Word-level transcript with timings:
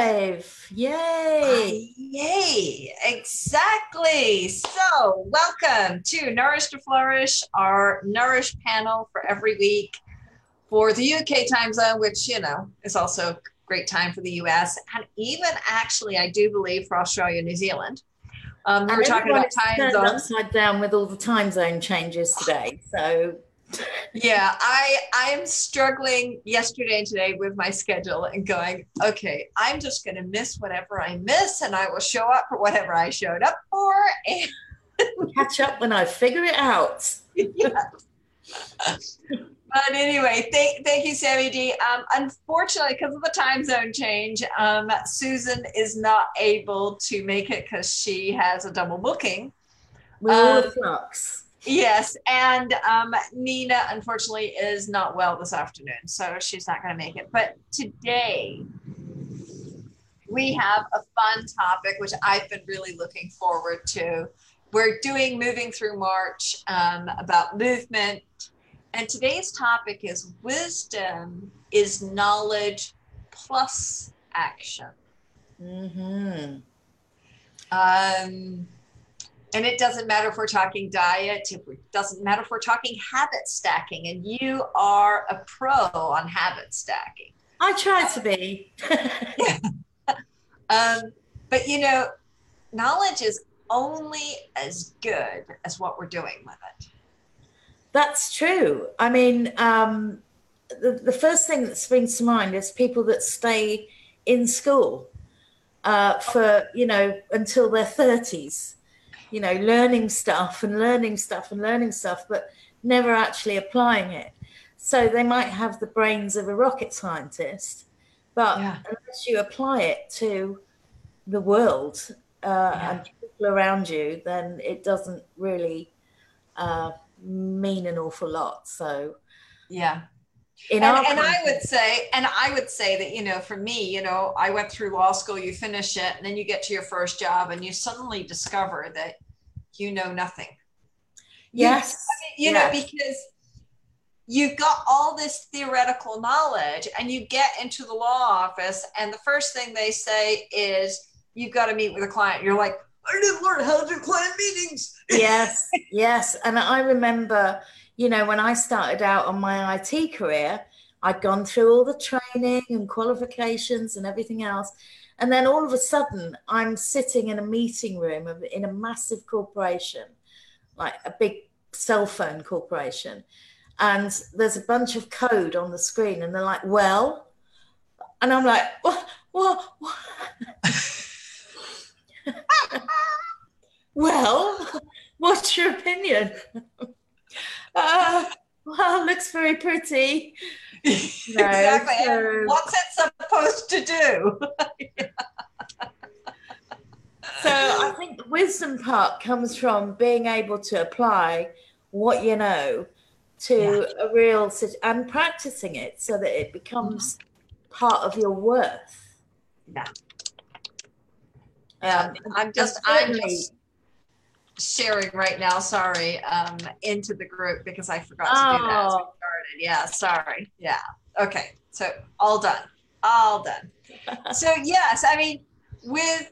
live. 0.00 0.68
Yay. 0.70 1.92
Yay. 1.96 2.94
Exactly. 3.04 4.48
So, 4.48 5.26
welcome 5.26 6.02
to 6.04 6.32
Nourish 6.32 6.68
to 6.68 6.78
Flourish, 6.78 7.42
our 7.54 8.02
Nourish 8.04 8.56
panel 8.64 9.08
for 9.12 9.26
every 9.26 9.56
week 9.58 9.96
for 10.68 10.92
the 10.92 11.14
UK 11.14 11.48
time 11.52 11.72
zone, 11.72 12.00
which, 12.00 12.28
you 12.28 12.40
know, 12.40 12.70
is 12.82 12.96
also 12.96 13.30
a 13.30 13.38
great 13.66 13.86
time 13.86 14.12
for 14.12 14.20
the 14.22 14.32
US 14.42 14.78
and 14.94 15.04
even 15.16 15.50
actually, 15.68 16.16
I 16.16 16.30
do 16.30 16.50
believe, 16.50 16.86
for 16.86 16.98
Australia 16.98 17.38
and 17.38 17.46
New 17.46 17.56
Zealand. 17.56 18.02
Um, 18.66 18.86
we're 18.86 19.02
talking 19.02 19.30
about 19.30 19.50
time 19.50 19.90
zones. 19.90 20.10
upside 20.10 20.50
down 20.50 20.80
with 20.80 20.92
all 20.92 21.06
the 21.06 21.16
time 21.16 21.50
zone 21.50 21.80
changes 21.80 22.34
today. 22.34 22.80
So 22.94 23.36
yeah, 24.14 24.56
I 24.60 24.96
I'm 25.14 25.46
struggling 25.46 26.40
yesterday 26.44 26.98
and 26.98 27.06
today 27.06 27.34
with 27.38 27.56
my 27.56 27.70
schedule 27.70 28.24
and 28.24 28.46
going, 28.46 28.86
okay, 29.02 29.48
I'm 29.56 29.80
just 29.80 30.04
going 30.04 30.16
to 30.16 30.22
miss 30.22 30.58
whatever 30.58 31.00
I 31.00 31.18
miss, 31.18 31.62
and 31.62 31.74
I 31.74 31.88
will 31.88 32.00
show 32.00 32.26
up 32.26 32.46
for 32.48 32.58
whatever 32.58 32.94
I 32.94 33.10
showed 33.10 33.42
up 33.42 33.56
for, 33.70 33.92
and 34.26 34.48
catch 35.36 35.60
up 35.60 35.80
when 35.80 35.92
I 35.92 36.04
figure 36.04 36.44
it 36.44 36.56
out. 36.56 37.14
yeah. 37.34 37.90
But 39.72 39.94
anyway, 39.94 40.48
thank, 40.52 40.84
thank 40.84 41.06
you, 41.06 41.14
Sammy 41.14 41.48
D. 41.48 41.72
Um, 41.72 42.04
unfortunately, 42.16 42.96
because 42.98 43.14
of 43.14 43.22
the 43.22 43.30
time 43.30 43.64
zone 43.64 43.92
change, 43.92 44.42
um, 44.58 44.90
Susan 45.06 45.62
is 45.76 45.96
not 45.96 46.26
able 46.40 46.96
to 47.02 47.22
make 47.22 47.50
it 47.50 47.66
because 47.66 47.94
she 47.94 48.32
has 48.32 48.64
a 48.64 48.72
double 48.72 48.98
booking. 48.98 49.52
All 50.28 50.64
um, 50.64 50.70
flux. 50.72 51.44
Yes, 51.66 52.16
and 52.26 52.74
um, 52.88 53.14
Nina 53.32 53.82
unfortunately 53.90 54.48
is 54.48 54.88
not 54.88 55.14
well 55.14 55.38
this 55.38 55.52
afternoon, 55.52 56.06
so 56.06 56.36
she's 56.40 56.66
not 56.66 56.82
going 56.82 56.96
to 56.96 56.98
make 56.98 57.16
it. 57.16 57.28
But 57.32 57.56
today 57.70 58.62
we 60.28 60.54
have 60.54 60.86
a 60.94 61.00
fun 61.00 61.44
topic 61.46 61.96
which 61.98 62.12
I've 62.22 62.48
been 62.48 62.62
really 62.66 62.96
looking 62.96 63.28
forward 63.30 63.80
to. 63.88 64.28
We're 64.72 64.98
doing 65.02 65.38
moving 65.38 65.72
through 65.72 65.98
March 65.98 66.62
um, 66.68 67.10
about 67.18 67.58
movement, 67.58 68.22
and 68.94 69.08
today's 69.08 69.52
topic 69.52 70.00
is 70.02 70.32
wisdom 70.42 71.50
is 71.72 72.00
knowledge 72.02 72.94
plus 73.30 74.12
action. 74.34 74.86
Hmm. 75.60 76.56
Um 77.70 78.66
and 79.54 79.66
it 79.66 79.78
doesn't 79.78 80.06
matter 80.06 80.28
if 80.28 80.36
we're 80.36 80.46
talking 80.46 80.90
diet, 80.90 81.48
it 81.50 81.92
doesn't 81.92 82.22
matter 82.22 82.42
if 82.42 82.50
we're 82.50 82.58
talking 82.58 82.98
habit 83.12 83.46
stacking, 83.46 84.08
and 84.08 84.24
you 84.24 84.64
are 84.74 85.26
a 85.30 85.36
pro 85.46 85.70
on 85.70 86.28
habit 86.28 86.72
stacking. 86.72 87.32
I 87.60 87.72
try 87.74 88.08
to 88.08 88.20
be. 88.20 88.72
um, 90.70 91.12
but 91.48 91.66
you 91.66 91.80
know, 91.80 92.08
knowledge 92.72 93.22
is 93.22 93.40
only 93.68 94.36
as 94.56 94.94
good 95.00 95.44
as 95.64 95.78
what 95.78 95.98
we're 95.98 96.06
doing 96.06 96.42
with 96.44 96.56
it. 96.78 96.86
That's 97.92 98.34
true. 98.34 98.88
I 98.98 99.10
mean, 99.10 99.52
um, 99.56 100.18
the, 100.68 101.00
the 101.02 101.12
first 101.12 101.46
thing 101.46 101.64
that 101.64 101.76
springs 101.76 102.16
to 102.18 102.24
mind 102.24 102.54
is 102.54 102.70
people 102.70 103.02
that 103.04 103.22
stay 103.22 103.88
in 104.26 104.46
school 104.46 105.08
uh, 105.84 106.18
for, 106.18 106.68
you 106.74 106.86
know, 106.86 107.20
until 107.32 107.68
their 107.70 107.84
30s 107.84 108.74
you 109.30 109.40
know, 109.40 109.52
learning 109.52 110.08
stuff 110.08 110.62
and 110.62 110.78
learning 110.78 111.16
stuff 111.16 111.52
and 111.52 111.60
learning 111.60 111.92
stuff, 111.92 112.26
but 112.28 112.50
never 112.82 113.14
actually 113.14 113.56
applying 113.56 114.10
it. 114.12 114.32
So 114.76 115.08
they 115.08 115.22
might 115.22 115.48
have 115.48 115.78
the 115.78 115.86
brains 115.86 116.36
of 116.36 116.48
a 116.48 116.54
rocket 116.54 116.92
scientist, 116.92 117.86
but 118.34 118.58
yeah. 118.58 118.78
unless 118.86 119.26
you 119.26 119.38
apply 119.38 119.82
it 119.82 120.10
to 120.16 120.60
the 121.26 121.40
world 121.40 122.06
uh, 122.42 122.72
yeah. 122.74 122.90
and 122.90 123.04
people 123.04 123.46
around 123.46 123.88
you, 123.88 124.22
then 124.24 124.60
it 124.64 124.82
doesn't 124.82 125.22
really 125.36 125.92
uh, 126.56 126.92
mean 127.22 127.86
an 127.86 127.98
awful 127.98 128.30
lot. 128.30 128.66
So, 128.66 129.16
yeah. 129.68 130.02
And, 130.72 130.84
and 130.84 131.20
I 131.20 131.34
would 131.44 131.62
say, 131.62 132.08
and 132.12 132.26
I 132.26 132.52
would 132.54 132.70
say 132.70 132.98
that, 132.98 133.14
you 133.14 133.22
know, 133.22 133.40
for 133.40 133.56
me, 133.56 133.92
you 133.94 134.02
know, 134.02 134.32
I 134.36 134.50
went 134.50 134.70
through 134.70 134.94
law 134.94 135.12
school, 135.12 135.38
you 135.38 135.52
finish 135.52 135.96
it, 135.96 136.14
and 136.16 136.24
then 136.24 136.36
you 136.36 136.44
get 136.44 136.62
to 136.64 136.72
your 136.72 136.82
first 136.82 137.18
job 137.18 137.50
and 137.50 137.64
you 137.64 137.72
suddenly 137.72 138.22
discover 138.22 138.90
that 138.94 139.14
you 139.74 139.92
know 139.92 140.12
nothing. 140.12 140.48
Yes. 141.52 141.96
You, 142.36 142.46
you 142.46 142.52
yes. 142.52 142.74
know, 142.74 142.80
because 142.80 143.16
you've 144.26 144.56
got 144.56 144.84
all 144.88 145.16
this 145.16 145.48
theoretical 145.52 146.20
knowledge 146.20 146.86
and 146.98 147.10
you 147.10 147.26
get 147.26 147.50
into 147.60 147.84
the 147.84 147.92
law 147.92 148.28
office 148.30 148.86
and 148.98 149.12
the 149.12 149.18
first 149.18 149.52
thing 149.54 149.74
they 149.74 149.90
say 149.90 150.46
is 150.52 151.08
you've 151.34 151.52
got 151.52 151.66
to 151.66 151.74
meet 151.74 151.92
with 151.94 152.04
a 152.04 152.08
client. 152.08 152.44
You're 152.44 152.56
like, 152.56 152.76
I 153.06 153.20
didn't 153.20 153.42
learn 153.42 153.64
how 153.64 153.82
to 153.82 153.92
do 153.92 153.98
client 154.00 154.34
meetings. 154.38 154.94
yes, 155.10 155.68
yes. 155.90 156.36
And 156.44 156.58
I 156.58 156.80
remember, 156.80 157.60
you 158.00 158.08
know, 158.08 158.24
when 158.24 158.40
I 158.40 158.54
started 158.54 159.02
out 159.02 159.26
on 159.26 159.38
my 159.38 159.74
IT 159.74 160.14
career, 160.14 160.62
I'd 161.02 161.20
gone 161.20 161.44
through 161.44 161.70
all 161.70 161.84
the 161.84 161.98
training 161.98 162.62
and 162.70 162.88
qualifications 162.88 163.98
and 163.98 164.06
everything 164.06 164.42
else. 164.42 164.72
And 165.18 165.30
then 165.30 165.46
all 165.46 165.66
of 165.66 165.74
a 165.74 165.76
sudden, 165.76 166.34
I'm 166.48 166.78
sitting 166.78 167.28
in 167.28 167.38
a 167.38 167.46
meeting 167.46 167.98
room 167.98 168.26
in 168.52 168.64
a 168.64 168.72
massive 168.72 169.26
corporation, 169.26 170.06
like 170.78 170.94
a 171.04 171.12
big 171.20 171.50
cell 171.72 172.06
phone 172.06 172.42
corporation. 172.42 173.22
And 173.78 174.18
there's 174.34 174.56
a 174.56 174.62
bunch 174.62 174.96
of 174.96 175.10
code 175.10 175.54
on 175.54 175.70
the 175.70 175.78
screen, 175.78 176.22
and 176.22 176.34
they're 176.34 176.40
like, 176.40 176.64
well, 176.64 177.26
and 178.22 178.32
I'm 178.32 178.46
like, 178.46 178.62
what? 178.80 179.06
What? 179.32 179.62
what? 179.78 179.96
well, 183.94 184.80
what's 185.18 185.54
your 185.58 185.72
opinion? 185.72 186.32
Uh, 187.74 188.24
well, 188.64 189.06
looks 189.06 189.32
very 189.32 189.56
pretty. 189.56 190.34
No, 190.82 190.92
exactly. 191.44 192.06
So, 192.06 192.42
What's 192.46 192.72
it 192.72 193.12
supposed 193.20 193.68
to 193.68 193.84
do? 193.84 194.38
so 197.42 197.50
I 197.50 197.94
think 197.98 198.16
the 198.16 198.24
wisdom 198.30 198.78
part 198.78 199.22
comes 199.22 199.54
from 199.54 199.92
being 199.96 200.24
able 200.24 200.58
to 200.58 200.80
apply 200.80 201.50
what 201.90 202.24
you 202.24 202.36
know 202.36 202.86
to 203.40 203.54
yeah. 203.54 204.04
a 204.06 204.12
real 204.14 204.48
situation 204.48 204.80
and 204.82 205.06
practicing 205.06 205.74
it 205.74 206.00
so 206.00 206.16
that 206.16 206.40
it 206.40 206.50
becomes 206.54 207.16
mm-hmm. 207.16 207.74
part 207.74 208.02
of 208.02 208.16
your 208.16 208.32
worth. 208.32 209.18
Yeah. 209.74 209.84
Um, 211.82 212.14
I'm 212.36 212.52
just 212.54 212.80
I'm 212.86 213.12
just 213.12 213.52
sharing 214.60 215.10
right 215.12 215.38
now. 215.38 215.58
Sorry, 215.58 216.22
um, 216.24 216.58
into 216.82 217.14
the 217.14 217.24
group 217.24 217.64
because 217.64 217.88
I 217.88 217.98
forgot 217.98 218.26
to 218.26 218.32
oh. 218.34 218.58
do 218.58 218.64
that 218.64 218.86
as 218.86 218.94
we 218.94 219.02
oh. 219.02 219.12
started. 219.16 219.58
Yeah, 219.58 219.84
sorry. 219.86 220.52
Yeah. 220.58 220.80
Okay. 221.18 221.56
So 221.70 221.90
all 222.18 222.38
done. 222.38 222.62
All 223.02 223.42
done. 223.42 223.70
so 224.32 224.52
yes, 224.62 225.04
I 225.06 225.16
mean, 225.16 225.40
with 225.84 226.30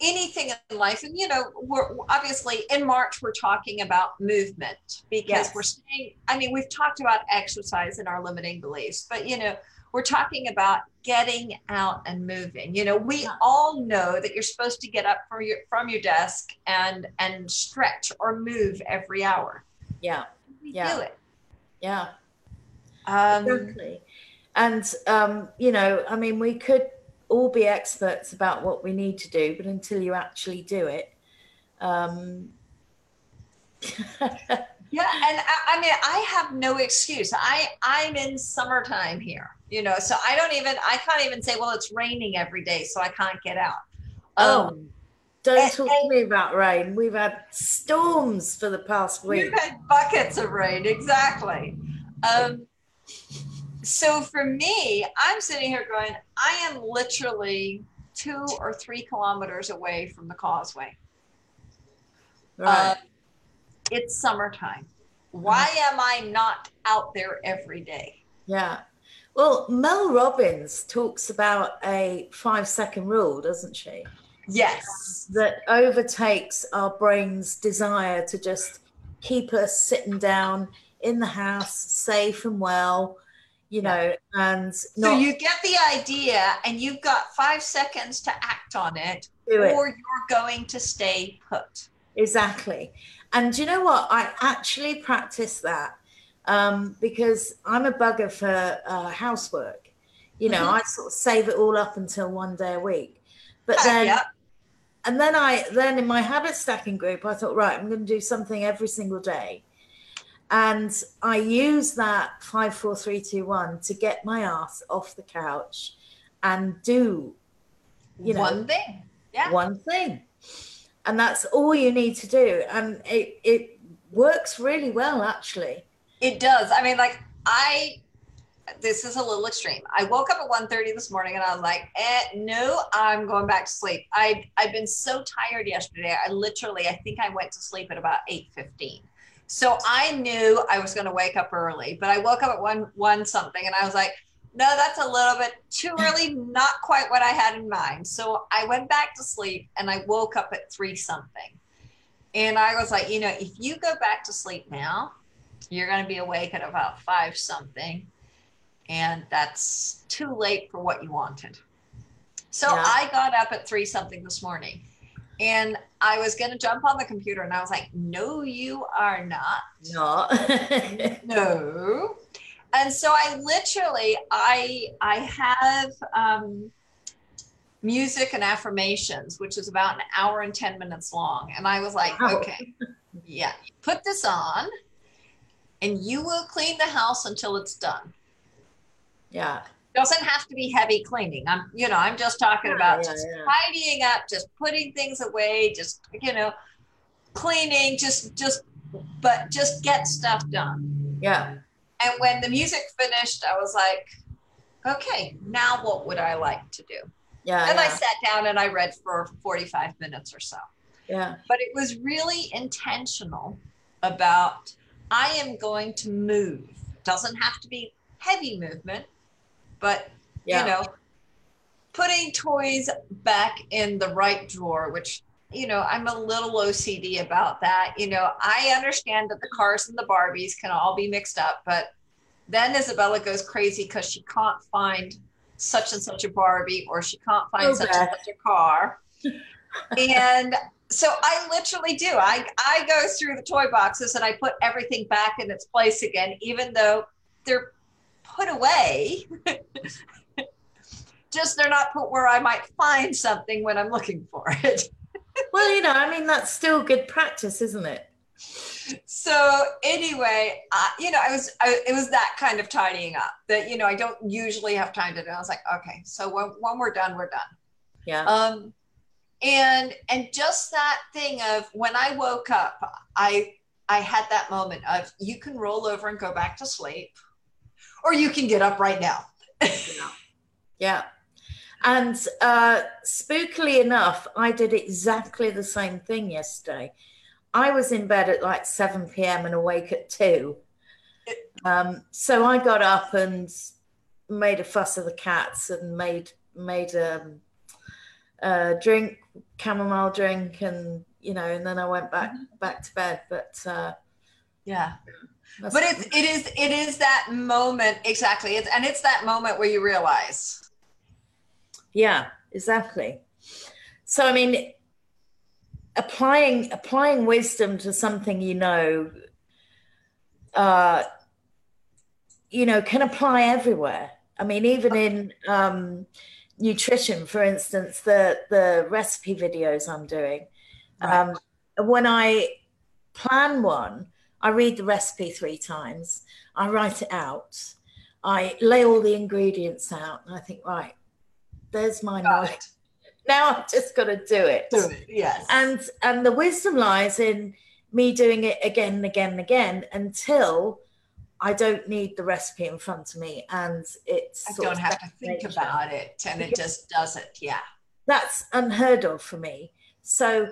anything 0.00 0.52
in 0.70 0.78
life, 0.78 1.02
and 1.02 1.18
you 1.18 1.28
know, 1.28 1.44
we're 1.62 1.96
obviously 2.08 2.64
in 2.70 2.86
March 2.86 3.20
we're 3.22 3.32
talking 3.32 3.80
about 3.82 4.20
movement 4.20 5.02
because 5.10 5.28
yes. 5.28 5.54
we're 5.54 5.62
saying. 5.62 6.14
I 6.26 6.38
mean, 6.38 6.52
we've 6.52 6.68
talked 6.68 7.00
about 7.00 7.20
exercise 7.30 7.98
and 7.98 8.08
our 8.08 8.22
limiting 8.22 8.60
beliefs, 8.60 9.06
but 9.08 9.28
you 9.28 9.38
know 9.38 9.56
we're 9.92 10.02
talking 10.02 10.48
about 10.48 10.80
getting 11.02 11.58
out 11.68 12.02
and 12.06 12.26
moving. 12.26 12.74
You 12.74 12.84
know 12.84 12.96
we 12.96 13.28
all 13.40 13.80
know 13.80 14.20
that 14.20 14.34
you're 14.34 14.42
supposed 14.42 14.80
to 14.82 14.88
get 14.88 15.06
up 15.06 15.18
from 15.28 15.42
your 15.42 15.58
from 15.68 15.88
your 15.88 16.00
desk 16.00 16.50
and 16.66 17.06
and 17.18 17.50
stretch 17.50 18.12
or 18.20 18.38
move 18.38 18.80
every 18.86 19.24
hour. 19.24 19.64
Yeah. 20.00 20.24
We 20.62 20.72
yeah. 20.72 20.94
do 20.94 21.02
it. 21.02 21.18
Yeah. 21.80 22.08
Um, 23.06 23.48
exactly. 23.48 24.00
And 24.54 24.94
um, 25.06 25.48
you 25.58 25.72
know 25.72 26.04
i 26.08 26.16
mean 26.16 26.38
we 26.38 26.54
could 26.54 26.88
all 27.28 27.48
be 27.48 27.66
experts 27.66 28.32
about 28.32 28.64
what 28.64 28.82
we 28.82 28.92
need 28.92 29.18
to 29.18 29.30
do 29.30 29.54
but 29.56 29.66
until 29.66 30.02
you 30.02 30.14
actually 30.14 30.62
do 30.62 30.86
it 30.86 31.14
um, 31.80 32.48
yeah 34.90 35.10
and 35.28 35.38
I, 35.38 35.76
I, 35.76 35.80
mean 35.80 35.92
i 36.02 36.24
have 36.28 36.54
no 36.54 36.78
excuse. 36.78 37.32
I 37.34 37.68
i'm 37.82 38.16
in 38.16 38.38
summertime 38.38 39.20
here 39.20 39.50
you 39.70 39.82
know 39.82 39.94
so 39.98 40.16
i 40.26 40.36
don't 40.36 40.54
even 40.54 40.76
i 40.86 40.96
can't 40.98 41.24
even 41.24 41.42
say 41.42 41.56
well 41.58 41.70
it's 41.70 41.92
raining 41.92 42.36
every 42.36 42.62
day 42.62 42.84
so 42.84 43.00
i 43.00 43.08
can't 43.08 43.40
get 43.42 43.56
out. 43.56 43.74
Oh 44.36 44.68
um, 44.68 44.88
don't 45.42 45.58
and, 45.58 45.72
talk 45.72 45.88
and, 45.90 46.10
to 46.10 46.16
me 46.16 46.22
about 46.22 46.54
rain. 46.54 46.94
We've 46.94 47.14
had 47.14 47.44
storms 47.50 48.56
for 48.56 48.70
the 48.70 48.78
past 48.78 49.24
week. 49.24 49.44
we've 49.44 49.58
had 49.58 49.76
buckets 49.88 50.36
of 50.38 50.50
rain 50.50 50.86
exactly. 50.86 51.76
Um 52.28 52.66
so 53.82 54.20
for 54.20 54.44
me 54.44 55.06
i'm 55.16 55.40
sitting 55.40 55.70
here 55.70 55.86
going 55.88 56.14
i 56.36 56.68
am 56.68 56.82
literally 56.82 57.82
two 58.18 58.44
or 58.58 58.74
three 58.74 59.02
kilometers 59.02 59.70
away 59.70 60.08
from 60.08 60.26
the 60.28 60.34
causeway. 60.34 60.96
Right. 62.56 62.68
Uh, 62.68 62.94
it's 63.90 64.16
summertime. 64.16 64.86
Uh-huh. 65.34 65.40
Why 65.42 65.68
am 65.90 66.00
I 66.00 66.28
not 66.30 66.70
out 66.86 67.14
there 67.14 67.40
every 67.44 67.80
day? 67.80 68.22
Yeah. 68.46 68.80
Well, 69.34 69.66
Mel 69.68 70.12
Robbins 70.12 70.84
talks 70.84 71.30
about 71.30 71.72
a 71.84 72.28
five 72.32 72.66
second 72.66 73.06
rule, 73.06 73.40
doesn't 73.40 73.76
she? 73.76 74.04
Yes. 74.48 75.28
That 75.34 75.56
overtakes 75.68 76.64
our 76.72 76.90
brain's 76.98 77.56
desire 77.56 78.26
to 78.26 78.38
just 78.38 78.80
keep 79.20 79.52
us 79.52 79.80
sitting 79.80 80.18
down 80.18 80.68
in 81.02 81.20
the 81.20 81.26
house, 81.26 81.76
safe 81.76 82.44
and 82.44 82.58
well, 82.58 83.18
you 83.68 83.82
know, 83.82 84.14
and 84.34 84.72
not, 84.96 85.12
so 85.12 85.18
you 85.18 85.36
get 85.36 85.58
the 85.62 85.76
idea 85.94 86.54
and 86.64 86.80
you've 86.80 87.00
got 87.02 87.34
five 87.36 87.62
seconds 87.62 88.20
to 88.22 88.30
act 88.42 88.74
on 88.74 88.96
it, 88.96 89.28
it. 89.46 89.74
or 89.74 89.88
you're 89.88 90.26
going 90.28 90.64
to 90.66 90.80
stay 90.80 91.38
put. 91.48 91.88
Exactly. 92.16 92.90
And 93.32 93.56
you 93.56 93.66
know 93.66 93.82
what? 93.82 94.08
I 94.10 94.30
actually 94.40 94.96
practice 94.96 95.60
that 95.60 95.96
um, 96.46 96.96
because 97.00 97.56
I'm 97.64 97.86
a 97.86 97.92
bugger 97.92 98.30
for 98.32 98.78
uh, 98.86 99.08
housework. 99.10 99.90
You 100.38 100.48
know, 100.50 100.58
mm-hmm. 100.58 100.74
I 100.74 100.82
sort 100.82 101.08
of 101.08 101.12
save 101.12 101.48
it 101.48 101.56
all 101.56 101.76
up 101.76 101.96
until 101.96 102.30
one 102.30 102.56
day 102.56 102.74
a 102.74 102.80
week. 102.80 103.22
But 103.66 103.76
then, 103.84 104.06
yeah. 104.06 104.22
and 105.04 105.20
then 105.20 105.34
I, 105.34 105.64
then 105.72 105.98
in 105.98 106.06
my 106.06 106.22
habit 106.22 106.54
stacking 106.54 106.96
group, 106.96 107.26
I 107.26 107.34
thought, 107.34 107.54
right, 107.54 107.78
I'm 107.78 107.88
going 107.88 108.06
to 108.06 108.06
do 108.06 108.20
something 108.20 108.64
every 108.64 108.88
single 108.88 109.20
day. 109.20 109.62
And 110.50 110.90
I 111.22 111.36
use 111.36 111.94
that 111.96 112.42
five, 112.42 112.74
four, 112.74 112.96
three, 112.96 113.20
two, 113.20 113.44
one 113.44 113.80
to 113.80 113.92
get 113.92 114.24
my 114.24 114.40
ass 114.40 114.82
off 114.88 115.14
the 115.14 115.22
couch 115.22 115.92
and 116.42 116.80
do, 116.82 117.34
you 118.22 118.32
know, 118.32 118.40
one 118.40 118.66
thing. 118.66 119.02
Yeah. 119.34 119.50
One 119.50 119.78
thing. 119.78 120.22
And 121.06 121.18
that's 121.18 121.44
all 121.46 121.74
you 121.74 121.92
need 121.92 122.16
to 122.16 122.26
do. 122.26 122.62
And 122.70 123.00
it, 123.06 123.40
it 123.44 123.80
works 124.10 124.60
really 124.60 124.90
well, 124.90 125.22
actually. 125.22 125.84
It 126.20 126.40
does. 126.40 126.70
I 126.76 126.82
mean, 126.82 126.96
like, 126.96 127.18
I, 127.46 128.02
this 128.80 129.04
is 129.04 129.16
a 129.16 129.22
little 129.22 129.46
extreme. 129.46 129.82
I 129.96 130.04
woke 130.04 130.30
up 130.30 130.38
at 130.42 130.68
1.30 130.68 130.94
this 130.94 131.10
morning 131.10 131.34
and 131.34 131.42
I 131.42 131.54
was 131.54 131.62
like, 131.62 131.88
eh, 131.96 132.20
no, 132.36 132.82
I'm 132.92 133.26
going 133.26 133.46
back 133.46 133.64
to 133.66 133.72
sleep. 133.72 134.06
I, 134.12 134.44
I've 134.56 134.72
been 134.72 134.86
so 134.86 135.24
tired 135.24 135.66
yesterday. 135.66 136.14
I 136.26 136.30
literally, 136.30 136.88
I 136.88 136.96
think 137.04 137.18
I 137.20 137.30
went 137.30 137.52
to 137.52 137.60
sleep 137.60 137.90
at 137.90 137.96
about 137.96 138.20
8.15. 138.30 139.00
So 139.48 139.78
I 139.86 140.12
knew 140.12 140.62
I 140.70 140.78
was 140.78 140.92
going 140.92 141.06
to 141.06 141.12
wake 141.12 141.36
up 141.36 141.54
early, 141.54 141.96
but 141.98 142.10
I 142.10 142.18
woke 142.18 142.42
up 142.42 142.50
at 142.50 142.60
one 142.60 142.90
one 142.94 143.24
something, 143.24 143.64
and 143.64 143.74
I 143.74 143.82
was 143.82 143.94
like, 143.94 144.10
no, 144.58 144.74
that's 144.76 144.98
a 144.98 145.08
little 145.08 145.38
bit 145.38 145.54
too 145.70 145.94
early, 146.00 146.34
not 146.34 146.82
quite 146.82 147.08
what 147.10 147.22
I 147.22 147.28
had 147.28 147.56
in 147.56 147.68
mind. 147.68 148.04
So 148.04 148.46
I 148.50 148.66
went 148.66 148.88
back 148.88 149.14
to 149.14 149.22
sleep, 149.22 149.68
and 149.76 149.88
I 149.88 150.02
woke 150.08 150.36
up 150.36 150.50
at 150.52 150.72
three 150.72 150.96
something, 150.96 151.56
and 152.34 152.58
I 152.58 152.74
was 152.74 152.90
like, 152.90 153.08
you 153.08 153.20
know, 153.20 153.32
if 153.40 153.52
you 153.56 153.76
go 153.76 153.94
back 154.00 154.24
to 154.24 154.32
sleep 154.32 154.68
now, 154.68 155.12
you're 155.70 155.86
going 155.86 156.02
to 156.02 156.08
be 156.08 156.18
awake 156.18 156.54
at 156.54 156.68
about 156.68 157.00
five 157.02 157.36
something, 157.36 158.04
and 158.88 159.24
that's 159.30 160.02
too 160.08 160.34
late 160.34 160.72
for 160.72 160.82
what 160.82 161.04
you 161.04 161.12
wanted. 161.12 161.56
So 162.50 162.66
yeah. 162.66 162.82
I 162.84 163.08
got 163.12 163.34
up 163.34 163.52
at 163.52 163.68
three 163.68 163.84
something 163.84 164.24
this 164.24 164.42
morning 164.42 164.82
and 165.38 165.76
I 166.00 166.18
was 166.18 166.34
going 166.34 166.50
to 166.50 166.58
jump 166.58 166.84
on 166.84 166.96
the 166.96 167.04
computer 167.04 167.42
and 167.42 167.52
I 167.52 167.60
was 167.60 167.70
like, 167.70 167.90
no, 167.92 168.42
you 168.42 168.84
are 168.98 169.24
not. 169.24 169.62
No. 169.92 170.26
no. 171.24 172.16
And 172.74 172.92
so 172.92 173.12
I 173.12 173.36
literally, 173.36 174.16
I, 174.30 174.88
I 175.00 175.16
have 175.16 175.92
um, 176.14 176.70
music 177.82 178.34
and 178.34 178.44
affirmations, 178.44 179.40
which 179.40 179.56
is 179.56 179.68
about 179.68 179.96
an 179.96 180.02
hour 180.16 180.42
and 180.42 180.54
10 180.54 180.78
minutes 180.78 181.12
long. 181.12 181.52
And 181.56 181.66
I 181.66 181.80
was 181.80 181.94
like, 181.94 182.18
wow. 182.20 182.36
okay, 182.36 182.74
yeah, 183.26 183.52
put 183.82 184.04
this 184.04 184.24
on 184.24 184.68
and 185.80 185.98
you 185.98 186.22
will 186.22 186.44
clean 186.44 186.76
the 186.78 186.84
house 186.84 187.24
until 187.24 187.56
it's 187.56 187.74
done. 187.74 188.12
Yeah 189.30 189.62
doesn't 189.98 190.24
have 190.24 190.46
to 190.46 190.54
be 190.54 190.70
heavy 190.70 191.02
cleaning. 191.02 191.44
I'm, 191.48 191.70
you 191.74 191.88
know, 191.88 191.96
I'm 191.96 192.16
just 192.16 192.38
talking 192.38 192.72
about 192.72 192.98
yeah, 192.98 193.10
just 193.12 193.26
yeah. 193.28 193.44
tidying 193.44 194.02
up, 194.02 194.28
just 194.28 194.46
putting 194.56 194.92
things 194.92 195.20
away, 195.20 195.72
just, 195.74 196.02
you 196.22 196.32
know, 196.32 196.52
cleaning, 197.34 197.98
just, 197.98 198.34
just, 198.36 198.62
but 199.20 199.50
just 199.50 199.82
get 199.82 200.06
stuff 200.06 200.48
done. 200.50 201.18
Yeah. 201.20 201.56
And 202.02 202.12
when 202.18 202.40
the 202.40 202.48
music 202.48 202.82
finished, 202.98 203.44
I 203.44 203.56
was 203.58 203.74
like, 203.74 204.08
okay, 204.86 205.36
now 205.44 205.80
what 205.82 206.06
would 206.06 206.18
I 206.18 206.34
like 206.34 206.70
to 206.72 206.82
do? 206.82 206.98
Yeah. 207.44 207.68
And 207.68 207.76
yeah. 207.76 207.84
I 207.84 207.88
sat 207.88 208.14
down 208.26 208.46
and 208.46 208.58
I 208.58 208.68
read 208.68 208.94
for 208.94 209.30
45 209.42 209.98
minutes 210.00 210.34
or 210.34 210.40
so. 210.40 210.58
Yeah. 211.08 211.36
But 211.48 211.60
it 211.60 211.70
was 211.74 211.96
really 211.96 212.50
intentional 212.52 213.58
about 214.02 214.74
I 215.10 215.28
am 215.38 215.56
going 215.56 215.94
to 215.94 216.10
move. 216.10 216.68
Doesn't 217.04 217.36
have 217.36 217.60
to 217.60 217.68
be 217.68 217.92
heavy 218.18 218.60
movement, 218.60 219.06
but 219.80 220.10
yeah. 220.44 220.60
you 220.60 220.70
know, 220.70 220.84
putting 221.92 222.32
toys 222.32 222.90
back 223.10 223.58
in 223.70 223.98
the 223.98 224.08
right 224.08 224.48
drawer, 224.48 224.90
which 224.92 225.22
you 225.50 225.66
know, 225.66 225.80
I'm 225.88 226.06
a 226.06 226.18
little 226.18 226.50
OCD 226.50 227.22
about 227.22 227.60
that. 227.62 227.94
You 227.96 228.08
know, 228.08 228.30
I 228.40 228.72
understand 228.76 229.30
that 229.30 229.40
the 229.40 229.48
cars 229.48 229.88
and 229.88 229.96
the 229.96 230.04
Barbies 230.04 230.58
can 230.60 230.70
all 230.70 230.94
be 230.94 231.08
mixed 231.08 231.38
up, 231.38 231.62
but 231.64 231.94
then 232.48 232.76
Isabella 232.76 233.20
goes 233.20 233.42
crazy 233.42 233.84
because 233.84 234.10
she 234.10 234.22
can't 234.22 234.62
find 234.70 235.14
such 235.56 235.92
and 235.92 236.02
such 236.02 236.24
a 236.24 236.28
Barbie 236.28 236.86
or 236.88 237.02
she 237.02 237.18
can't 237.18 237.50
find 237.50 237.76
such 237.76 237.88
and 237.92 238.08
such 238.10 238.34
a 238.34 238.38
car. 238.46 239.00
and 239.98 240.54
so 240.90 241.12
I 241.22 241.46
literally 241.50 241.94
do. 241.94 242.10
I, 242.12 242.46
I 242.58 242.84
go 242.86 243.06
through 243.08 243.36
the 243.36 243.42
toy 243.42 243.70
boxes 243.70 244.14
and 244.14 244.24
I 244.24 244.32
put 244.34 244.54
everything 244.62 245.06
back 245.08 245.36
in 245.38 245.50
its 245.50 245.66
place 245.66 246.02
again, 246.02 246.36
even 246.40 246.72
though 246.72 247.06
they're 247.44 247.72
put 248.22 248.48
away. 248.48 249.26
Just 251.30 251.58
they're 251.58 251.68
not 251.68 251.92
put 251.92 252.10
where 252.10 252.26
I 252.26 252.38
might 252.38 252.64
find 252.76 253.14
something 253.14 253.62
when 253.62 253.76
I'm 253.76 253.90
looking 253.90 254.26
for 254.30 254.44
it. 254.64 254.88
Well, 255.52 255.74
you 255.74 255.82
know, 255.82 255.92
I 255.92 256.10
mean, 256.10 256.26
that's 256.26 256.52
still 256.52 256.82
good 256.82 257.08
practice, 257.08 257.62
isn't 257.62 257.86
it? 257.86 258.08
So 259.04 259.64
anyway, 259.82 260.62
uh, 260.72 260.88
you 260.98 261.10
know, 261.10 261.20
I 261.22 261.32
was, 261.32 261.50
I, 261.60 261.80
it 261.86 261.92
was 261.92 262.10
that 262.10 262.36
kind 262.38 262.60
of 262.60 262.68
tidying 262.68 263.16
up 263.16 263.32
that, 263.48 263.68
you 263.68 263.76
know, 263.76 263.86
I 263.86 263.94
don't 263.94 264.16
usually 264.26 264.74
have 264.74 264.92
time 264.92 265.14
to 265.14 265.22
do. 265.22 265.30
I 265.30 265.38
was 265.38 265.48
like, 265.48 265.60
okay, 265.76 266.02
so 266.04 266.28
when, 266.28 266.52
when 266.60 266.78
we're 266.78 266.92
done, 266.92 267.16
we're 267.16 267.28
done. 267.28 267.40
Yeah. 268.06 268.24
Um, 268.24 268.72
and, 269.42 269.94
and 270.08 270.28
just 270.32 270.70
that 270.70 270.98
thing 271.12 271.40
of 271.50 271.68
when 271.72 271.94
I 271.94 272.16
woke 272.16 272.50
up, 272.50 272.80
I, 273.16 273.54
I 273.88 273.98
had 273.98 274.24
that 274.30 274.50
moment 274.50 274.82
of 274.88 275.12
you 275.20 275.38
can 275.38 275.56
roll 275.56 275.86
over 275.86 276.08
and 276.08 276.18
go 276.18 276.32
back 276.32 276.56
to 276.58 276.66
sleep 276.66 277.10
or 278.04 278.14
you 278.14 278.30
can 278.30 278.46
get 278.46 278.62
up 278.62 278.78
right 278.78 279.00
now. 279.00 279.26
yeah. 279.60 279.68
yeah. 280.78 281.02
And 281.84 282.16
uh, 282.40 282.82
spookily 283.04 283.80
enough, 283.80 284.26
I 284.36 284.50
did 284.52 284.72
exactly 284.72 285.50
the 285.50 285.62
same 285.62 286.00
thing 286.00 286.30
yesterday. 286.30 286.92
I 287.54 287.70
was 287.70 287.92
in 287.92 288.06
bed 288.06 288.28
at 288.28 288.42
like 288.42 288.66
7 288.66 289.08
p.m. 289.08 289.46
and 289.46 289.54
awake 289.54 289.92
at 289.92 290.10
2. 290.10 290.56
Um, 291.64 292.04
so 292.10 292.44
I 292.44 292.58
got 292.58 292.82
up 292.82 293.14
and 293.14 293.48
made 294.28 294.60
a 294.60 294.64
fuss 294.64 294.98
of 294.98 295.04
the 295.04 295.12
cats 295.12 295.70
and 295.70 295.96
made 295.96 296.32
made 296.54 296.94
um, 296.94 297.40
a 298.40 298.74
drink, 298.80 299.18
chamomile 299.60 300.10
drink, 300.10 300.60
and 300.62 301.04
you 301.20 301.34
know, 301.34 301.44
and 301.44 301.66
then 301.66 301.78
I 301.78 301.86
went 301.86 302.10
back 302.10 302.32
mm-hmm. 302.32 302.44
back 302.60 302.82
to 302.82 302.94
bed. 302.94 303.22
But 303.28 303.58
uh, 303.66 303.92
yeah, 304.64 304.94
but 305.60 305.82
it's 305.82 306.06
it 306.06 306.24
is 306.24 306.46
it 306.56 306.70
is 306.70 306.98
that 306.98 307.28
moment 307.32 307.98
exactly. 308.04 308.56
It's 308.56 308.68
and 308.74 308.84
it's 308.84 309.00
that 309.02 309.22
moment 309.24 309.58
where 309.58 309.68
you 309.68 309.84
realize. 309.84 310.67
Yeah, 311.98 312.26
exactly. 312.52 313.22
So 314.04 314.24
I 314.24 314.32
mean, 314.32 314.72
applying 315.96 316.70
applying 316.70 317.26
wisdom 317.26 317.76
to 317.78 317.92
something 317.92 318.40
you 318.40 318.54
know, 318.54 319.10
uh, 320.54 321.02
you 322.50 322.66
know, 322.66 322.80
can 322.82 323.02
apply 323.02 323.42
everywhere. 323.42 324.12
I 324.38 324.44
mean, 324.44 324.64
even 324.64 324.94
in 324.94 325.32
um, 325.48 326.06
nutrition, 326.60 327.26
for 327.26 327.42
instance, 327.42 328.00
the 328.02 328.38
the 328.48 328.86
recipe 328.88 329.34
videos 329.34 329.88
I'm 329.88 330.06
doing. 330.06 330.46
Right. 331.02 331.12
Um, 331.12 331.36
when 331.84 332.06
I 332.06 332.46
plan 333.12 333.64
one, 333.64 334.06
I 334.40 334.50
read 334.50 334.76
the 334.76 334.84
recipe 334.84 335.30
three 335.32 335.58
times. 335.58 336.22
I 336.54 336.68
write 336.68 337.02
it 337.02 337.08
out. 337.10 337.74
I 338.22 338.56
lay 338.60 338.84
all 338.84 339.00
the 339.00 339.14
ingredients 339.14 339.90
out, 339.92 340.20
and 340.26 340.36
I 340.36 340.38
think, 340.38 340.64
right, 340.64 340.94
there's 341.72 342.02
my 342.02 342.20
knowledge. 342.20 342.66
Now 343.26 343.50
I've 343.50 343.70
just 343.70 343.94
got 343.94 344.04
to 344.04 344.16
do 344.16 344.46
it. 344.46 344.68
Do 344.70 344.88
it, 344.88 345.04
yes. 345.08 345.44
And 345.50 345.80
and 346.02 346.24
the 346.24 346.32
wisdom 346.32 346.76
lies 346.76 347.20
in 347.20 347.54
me 347.92 348.12
doing 348.12 348.44
it 348.44 348.58
again 348.62 348.94
and 348.94 349.04
again 349.04 349.32
and 349.32 349.40
again 349.40 349.84
until 349.92 350.80
I 351.40 351.52
don't 351.52 351.88
need 351.88 352.16
the 352.16 352.24
recipe 352.24 352.66
in 352.66 352.78
front 352.78 353.14
of 353.14 353.20
me, 353.20 353.46
and 353.50 353.84
it's. 354.06 354.44
I 354.48 354.62
don't 354.62 354.78
have 354.78 354.98
to 354.98 355.06
think 355.20 355.44
about 355.44 355.92
it, 355.92 356.20
and 356.26 356.42
it 356.42 356.56
just 356.56 356.88
does 356.88 357.16
it. 357.16 357.38
Yeah. 357.40 357.60
That's 358.06 358.46
unheard 358.52 359.04
of 359.04 359.22
for 359.22 359.36
me. 359.36 359.72
So, 360.02 360.48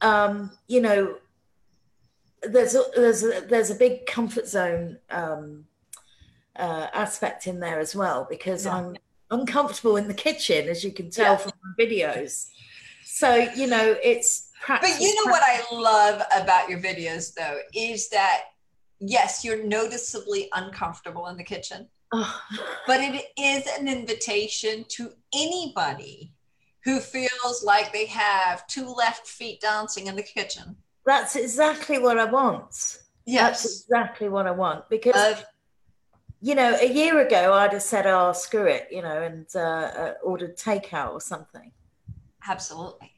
um, 0.00 0.52
you 0.68 0.80
know, 0.80 1.16
there's 2.42 2.74
a, 2.74 2.84
there's 2.94 3.24
a, 3.24 3.40
there's 3.48 3.70
a 3.70 3.74
big 3.74 4.06
comfort 4.06 4.46
zone 4.46 4.98
um, 5.10 5.64
uh, 6.54 6.88
aspect 6.92 7.46
in 7.46 7.60
there 7.60 7.80
as 7.80 7.96
well 7.96 8.26
because 8.28 8.66
yeah. 8.66 8.76
I'm 8.76 8.96
uncomfortable 9.32 9.96
in 9.96 10.06
the 10.06 10.14
kitchen, 10.14 10.68
as 10.68 10.84
you 10.84 10.92
can 10.92 11.10
tell 11.10 11.32
yeah. 11.32 11.36
from 11.38 11.52
my 11.64 11.84
videos. 11.84 12.48
So 13.04 13.34
you 13.56 13.66
know, 13.66 13.96
it's 14.02 14.50
practice. 14.60 14.92
But 14.92 15.00
you 15.02 15.14
know 15.16 15.32
practice. 15.32 15.66
what 15.70 15.80
I 15.80 15.80
love 15.80 16.22
about 16.42 16.68
your 16.70 16.78
videos, 16.78 17.34
though, 17.34 17.58
is 17.74 18.08
that 18.10 18.42
yes, 19.00 19.44
you're 19.44 19.64
noticeably 19.64 20.48
uncomfortable 20.54 21.26
in 21.26 21.36
the 21.36 21.44
kitchen, 21.44 21.88
oh. 22.12 22.40
but 22.86 23.00
it 23.00 23.26
is 23.38 23.66
an 23.78 23.88
invitation 23.88 24.84
to 24.90 25.10
anybody 25.34 26.32
who 26.84 27.00
feels 27.00 27.62
like 27.64 27.92
they 27.92 28.06
have 28.06 28.66
two 28.66 28.86
left 28.86 29.26
feet 29.26 29.60
dancing 29.60 30.06
in 30.06 30.16
the 30.16 30.22
kitchen. 30.22 30.76
That's 31.06 31.36
exactly 31.36 31.98
what 31.98 32.18
I 32.18 32.24
want. 32.24 32.98
Yes. 33.24 33.62
That's 33.62 33.82
exactly 33.82 34.28
what 34.28 34.46
I 34.46 34.50
want 34.50 34.88
because, 34.88 35.14
uh, 35.14 35.40
you 36.42 36.56
know, 36.56 36.76
a 36.80 36.92
year 36.92 37.24
ago 37.24 37.54
I'd 37.54 37.72
have 37.72 37.82
said, 37.82 38.04
oh, 38.06 38.32
screw 38.32 38.66
it, 38.66 38.88
you 38.90 39.00
know, 39.00 39.22
and 39.22 39.46
uh, 39.54 39.58
uh, 39.58 40.14
ordered 40.24 40.58
takeout 40.58 41.12
or 41.12 41.20
something. 41.20 41.70
Absolutely. 42.46 43.12